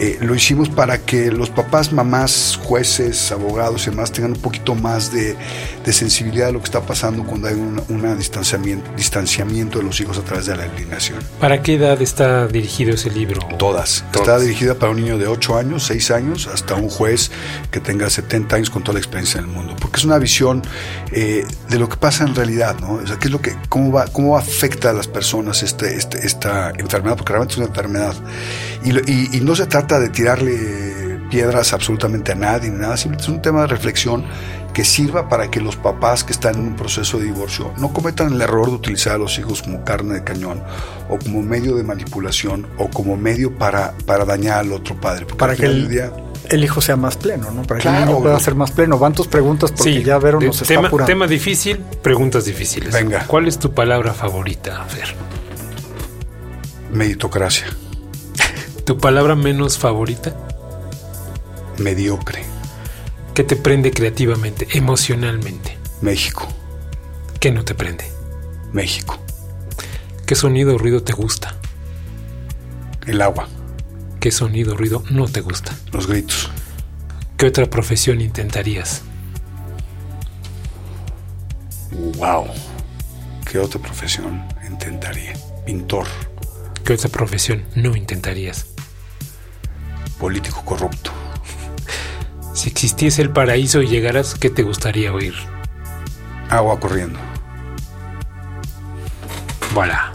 eh, 0.00 0.18
lo 0.20 0.34
hicimos 0.34 0.68
para 0.68 0.98
que 0.98 1.30
los 1.30 1.50
papás, 1.50 1.92
mamás, 1.92 2.58
jueces, 2.60 3.30
abogados 3.30 3.86
y 3.86 3.90
demás 3.90 4.10
tengan 4.10 4.32
un 4.32 4.40
poquito 4.40 4.74
más 4.74 5.12
de, 5.12 5.36
de 5.84 5.92
sensibilidad 5.92 6.46
de 6.46 6.54
lo 6.54 6.58
que 6.58 6.64
está 6.64 6.80
pasando 6.80 7.22
cuando 7.22 7.46
hay 7.46 7.54
un 7.54 8.18
distanciamiento, 8.18 8.90
distanciamiento 8.96 9.78
de 9.78 9.84
los 9.84 10.00
hijos 10.00 10.18
a 10.18 10.22
través 10.22 10.46
de 10.46 10.56
la 10.56 10.64
alienación. 10.64 11.20
¿Para 11.38 11.51
qué 11.60 11.74
edad 11.74 12.00
está 12.00 12.46
dirigido 12.46 12.94
ese 12.94 13.10
libro? 13.10 13.40
Todas. 13.58 14.04
Está 14.14 14.38
dirigida 14.38 14.76
para 14.76 14.92
un 14.92 14.98
niño 14.98 15.18
de 15.18 15.26
8 15.26 15.58
años, 15.58 15.84
6 15.84 16.10
años, 16.12 16.46
hasta 16.46 16.74
un 16.76 16.88
juez 16.88 17.30
que 17.70 17.80
tenga 17.80 18.08
70 18.08 18.56
años 18.56 18.70
con 18.70 18.82
toda 18.82 18.94
la 18.94 19.00
experiencia 19.00 19.40
en 19.40 19.46
el 19.46 19.50
mundo. 19.50 19.74
Porque 19.78 19.98
es 19.98 20.04
una 20.04 20.18
visión 20.18 20.62
eh, 21.10 21.44
de 21.68 21.78
lo 21.78 21.88
que 21.88 21.96
pasa 21.96 22.24
en 22.24 22.34
realidad, 22.34 22.76
¿no? 22.80 22.94
O 22.94 23.06
sea, 23.06 23.18
¿qué 23.18 23.26
es 23.26 23.32
lo 23.32 23.42
que, 23.42 23.56
cómo, 23.68 23.92
va, 23.92 24.06
cómo 24.06 24.38
afecta 24.38 24.90
a 24.90 24.92
las 24.92 25.08
personas 25.08 25.62
este, 25.62 25.96
este, 25.96 26.26
esta 26.26 26.70
enfermedad? 26.78 27.16
Porque 27.16 27.32
realmente 27.32 27.54
es 27.54 27.58
una 27.58 27.68
enfermedad. 27.68 28.14
Y, 28.84 29.36
y, 29.36 29.40
no 29.40 29.56
se 29.56 29.66
trata 29.66 29.98
de 29.98 30.08
tirarle 30.08 31.01
piedras 31.32 31.72
absolutamente 31.72 32.32
a 32.32 32.34
nadie, 32.34 32.70
nada, 32.70 32.94
simplemente 32.98 33.22
es 33.22 33.28
un 33.30 33.40
tema 33.40 33.62
de 33.62 33.68
reflexión 33.68 34.22
que 34.74 34.84
sirva 34.84 35.30
para 35.30 35.50
que 35.50 35.62
los 35.62 35.76
papás 35.76 36.24
que 36.24 36.32
están 36.34 36.56
en 36.56 36.60
un 36.60 36.76
proceso 36.76 37.18
de 37.18 37.24
divorcio 37.24 37.72
no 37.78 37.90
cometan 37.90 38.34
el 38.34 38.42
error 38.42 38.66
de 38.66 38.74
utilizar 38.74 39.14
a 39.14 39.18
los 39.18 39.38
hijos 39.38 39.62
como 39.62 39.82
carne 39.82 40.12
de 40.12 40.24
cañón 40.24 40.62
o 41.08 41.18
como 41.18 41.40
medio 41.40 41.74
de 41.74 41.84
manipulación 41.84 42.66
o 42.76 42.90
como 42.90 43.16
medio 43.16 43.56
para, 43.56 43.94
para 44.04 44.26
dañar 44.26 44.58
al 44.58 44.74
otro 44.74 44.94
padre. 45.00 45.24
para 45.24 45.56
que 45.56 45.64
el, 45.64 45.88
día, 45.88 46.12
el 46.50 46.64
hijo 46.64 46.82
sea 46.82 46.96
más 46.96 47.16
pleno, 47.16 47.50
¿no? 47.50 47.62
Para 47.62 47.80
que 47.80 47.88
el 47.88 47.94
niño 47.94 48.18
pueda 48.20 48.38
ser 48.38 48.54
más 48.54 48.70
pleno. 48.70 48.98
Van 48.98 49.14
tus 49.14 49.26
preguntas 49.26 49.72
porque 49.72 50.02
ya 50.02 50.18
Vero 50.18 50.38
nos 50.38 50.58
tema, 50.58 50.80
está 50.80 50.86
apurando. 50.88 51.06
Tema 51.06 51.26
difícil, 51.26 51.78
preguntas 52.02 52.44
difíciles. 52.44 52.92
Venga. 52.92 53.24
¿Cuál 53.26 53.48
es 53.48 53.58
tu 53.58 53.72
palabra 53.72 54.12
favorita, 54.12 54.84
Fer? 54.84 55.14
Meritocracia. 56.92 57.68
¿Tu 58.84 58.98
palabra 58.98 59.34
menos 59.34 59.78
favorita? 59.78 60.34
Mediocre. 61.78 62.44
¿Qué 63.34 63.44
te 63.44 63.56
prende 63.56 63.92
creativamente, 63.92 64.68
emocionalmente? 64.72 65.78
México. 66.00 66.46
¿Qué 67.40 67.50
no 67.50 67.64
te 67.64 67.74
prende? 67.74 68.04
México. 68.72 69.18
¿Qué 70.26 70.34
sonido 70.34 70.74
o 70.74 70.78
ruido 70.78 71.02
te 71.02 71.12
gusta? 71.12 71.56
El 73.06 73.22
agua. 73.22 73.48
¿Qué 74.20 74.30
sonido, 74.30 74.76
ruido 74.76 75.02
no 75.10 75.26
te 75.26 75.40
gusta? 75.40 75.76
Los 75.92 76.06
gritos. 76.06 76.50
¿Qué 77.36 77.46
otra 77.46 77.68
profesión 77.68 78.20
intentarías? 78.20 79.02
Wow. 82.18 82.46
¿Qué 83.50 83.58
otra 83.58 83.80
profesión 83.80 84.44
intentaría? 84.68 85.32
Pintor. 85.66 86.06
¿Qué 86.84 86.92
otra 86.92 87.08
profesión 87.08 87.64
no 87.74 87.96
intentarías? 87.96 88.66
Político 90.18 90.64
corrupto. 90.64 91.21
Si 92.54 92.68
existiese 92.68 93.22
el 93.22 93.30
paraíso 93.30 93.82
y 93.82 93.88
llegaras, 93.88 94.34
¿qué 94.34 94.50
te 94.50 94.62
gustaría 94.62 95.12
oír? 95.12 95.34
Agua 96.50 96.78
corriendo. 96.78 97.18
Voilà. 99.74 100.11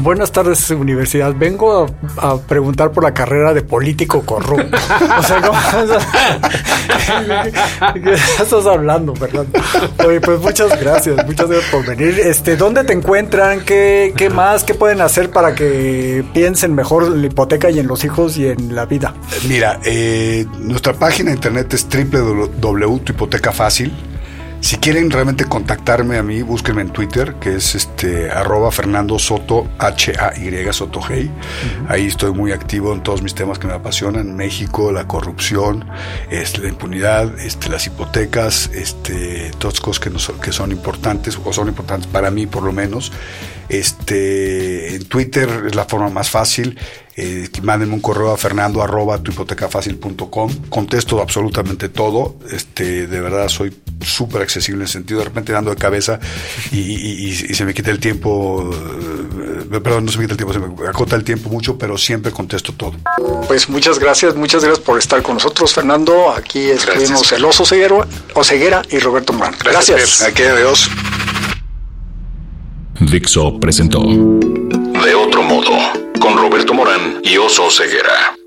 Buenas 0.00 0.32
tardes, 0.32 0.70
universidad. 0.70 1.34
Vengo 1.34 1.86
a, 2.16 2.38
preguntar 2.38 2.90
por 2.90 3.04
la 3.04 3.12
carrera 3.12 3.52
de 3.52 3.60
político 3.60 4.22
corrupto. 4.22 4.78
o 5.18 5.22
sea, 5.22 5.42
¿cómo 5.42 5.58
¿qué 7.92 8.14
estás 8.14 8.66
hablando, 8.66 9.12
verdad? 9.12 9.44
Oye, 10.06 10.22
pues 10.22 10.40
muchas 10.40 10.80
gracias, 10.80 11.26
muchas 11.26 11.50
gracias 11.50 11.70
por 11.70 11.84
venir. 11.84 12.18
Este, 12.18 12.56
¿dónde 12.56 12.82
te 12.84 12.94
encuentran? 12.94 13.60
¿Qué, 13.60 14.14
qué 14.16 14.30
más? 14.30 14.64
¿Qué 14.64 14.72
pueden 14.72 15.02
hacer 15.02 15.28
para 15.30 15.54
que 15.54 16.24
piensen 16.32 16.74
mejor 16.74 17.04
en 17.04 17.20
la 17.20 17.26
hipoteca 17.26 17.68
y 17.68 17.78
en 17.78 17.86
los 17.86 18.02
hijos 18.02 18.38
y 18.38 18.48
en 18.48 18.74
la 18.74 18.86
vida? 18.86 19.12
Mira, 19.48 19.80
eh, 19.84 20.46
nuestra 20.60 20.94
página 20.94 21.28
de 21.30 21.36
internet 21.36 21.74
es 21.74 21.86
www.tuhipotecafácil 21.86 24.09
si 24.60 24.76
quieren 24.76 25.10
realmente 25.10 25.46
contactarme 25.46 26.18
a 26.18 26.22
mí, 26.22 26.42
búsquenme 26.42 26.82
en 26.82 26.90
Twitter, 26.90 27.36
que 27.40 27.56
es 27.56 27.74
este 27.74 28.30
arroba 28.30 28.70
Fernando 28.70 29.18
Soto, 29.18 29.68
H-A-Y 29.78 30.72
Soto 30.72 31.00
Hey. 31.08 31.30
Ahí 31.88 32.06
estoy 32.06 32.32
muy 32.32 32.52
activo 32.52 32.92
en 32.92 33.02
todos 33.02 33.22
mis 33.22 33.34
temas 33.34 33.58
que 33.58 33.66
me 33.66 33.72
apasionan. 33.72 34.36
México, 34.36 34.92
la 34.92 35.06
corrupción, 35.06 35.86
este, 36.30 36.60
la 36.60 36.68
impunidad, 36.68 37.38
este, 37.40 37.70
las 37.70 37.86
hipotecas, 37.86 38.70
este, 38.74 39.50
todas 39.58 39.80
cosas 39.80 40.00
que, 40.00 40.10
no 40.10 40.18
son, 40.18 40.38
que 40.40 40.52
son 40.52 40.72
importantes, 40.72 41.38
o 41.42 41.52
son 41.52 41.68
importantes 41.68 42.06
para 42.06 42.30
mí 42.30 42.46
por 42.46 42.62
lo 42.62 42.72
menos. 42.72 43.12
Este, 43.70 44.96
en 44.96 45.04
Twitter 45.06 45.48
es 45.68 45.74
la 45.74 45.84
forma 45.86 46.10
más 46.10 46.28
fácil. 46.28 46.78
Eh, 47.16 47.48
mándenme 47.62 47.94
un 47.94 48.00
correo 48.00 48.32
a 48.32 48.36
fernando 48.36 48.82
arroba 48.82 49.18
tu 49.18 49.32
Contesto 50.68 51.20
absolutamente 51.20 51.88
todo. 51.88 52.36
Este, 52.50 53.06
de 53.06 53.20
verdad 53.20 53.48
soy 53.48 53.76
súper 54.00 54.42
accesible 54.42 54.78
en 54.78 54.82
el 54.82 54.88
sentido 54.88 55.18
de 55.18 55.26
repente 55.26 55.52
dando 55.52 55.70
de 55.70 55.76
cabeza 55.76 56.18
y, 56.72 57.32
se 57.32 57.64
me 57.64 57.74
quita 57.74 57.90
el 57.90 57.98
tiempo. 57.98 58.70
Eh, 58.72 59.80
perdón, 59.80 60.06
no 60.06 60.12
se 60.12 60.18
me 60.18 60.24
quita 60.24 60.34
el 60.34 60.36
tiempo, 60.36 60.52
se 60.52 60.58
me 60.60 60.88
acota 60.88 61.16
el 61.16 61.24
tiempo 61.24 61.50
mucho, 61.50 61.76
pero 61.76 61.98
siempre 61.98 62.32
contesto 62.32 62.72
todo. 62.72 62.94
Pues 63.48 63.68
muchas 63.68 63.98
gracias, 63.98 64.34
muchas 64.36 64.64
gracias 64.64 64.84
por 64.84 64.98
estar 64.98 65.20
con 65.22 65.34
nosotros, 65.34 65.74
Fernando. 65.74 66.30
Aquí 66.30 66.70
estuvimos 66.70 67.32
el 67.32 67.44
oso 67.44 67.64
ceguera 67.64 68.82
y 68.90 68.98
Roberto 68.98 69.32
Morán. 69.32 69.54
Gracias. 69.62 70.22
Aquí, 70.22 70.42
adiós. 70.42 70.88
Dixo 73.00 73.58
presentó 73.58 74.02
De 74.02 75.14
otro 75.14 75.42
modo 75.42 76.09
con 76.20 76.36
Roberto 76.36 76.74
Morán 76.74 77.20
y 77.24 77.36
Oso 77.38 77.70
Ceguera. 77.70 78.39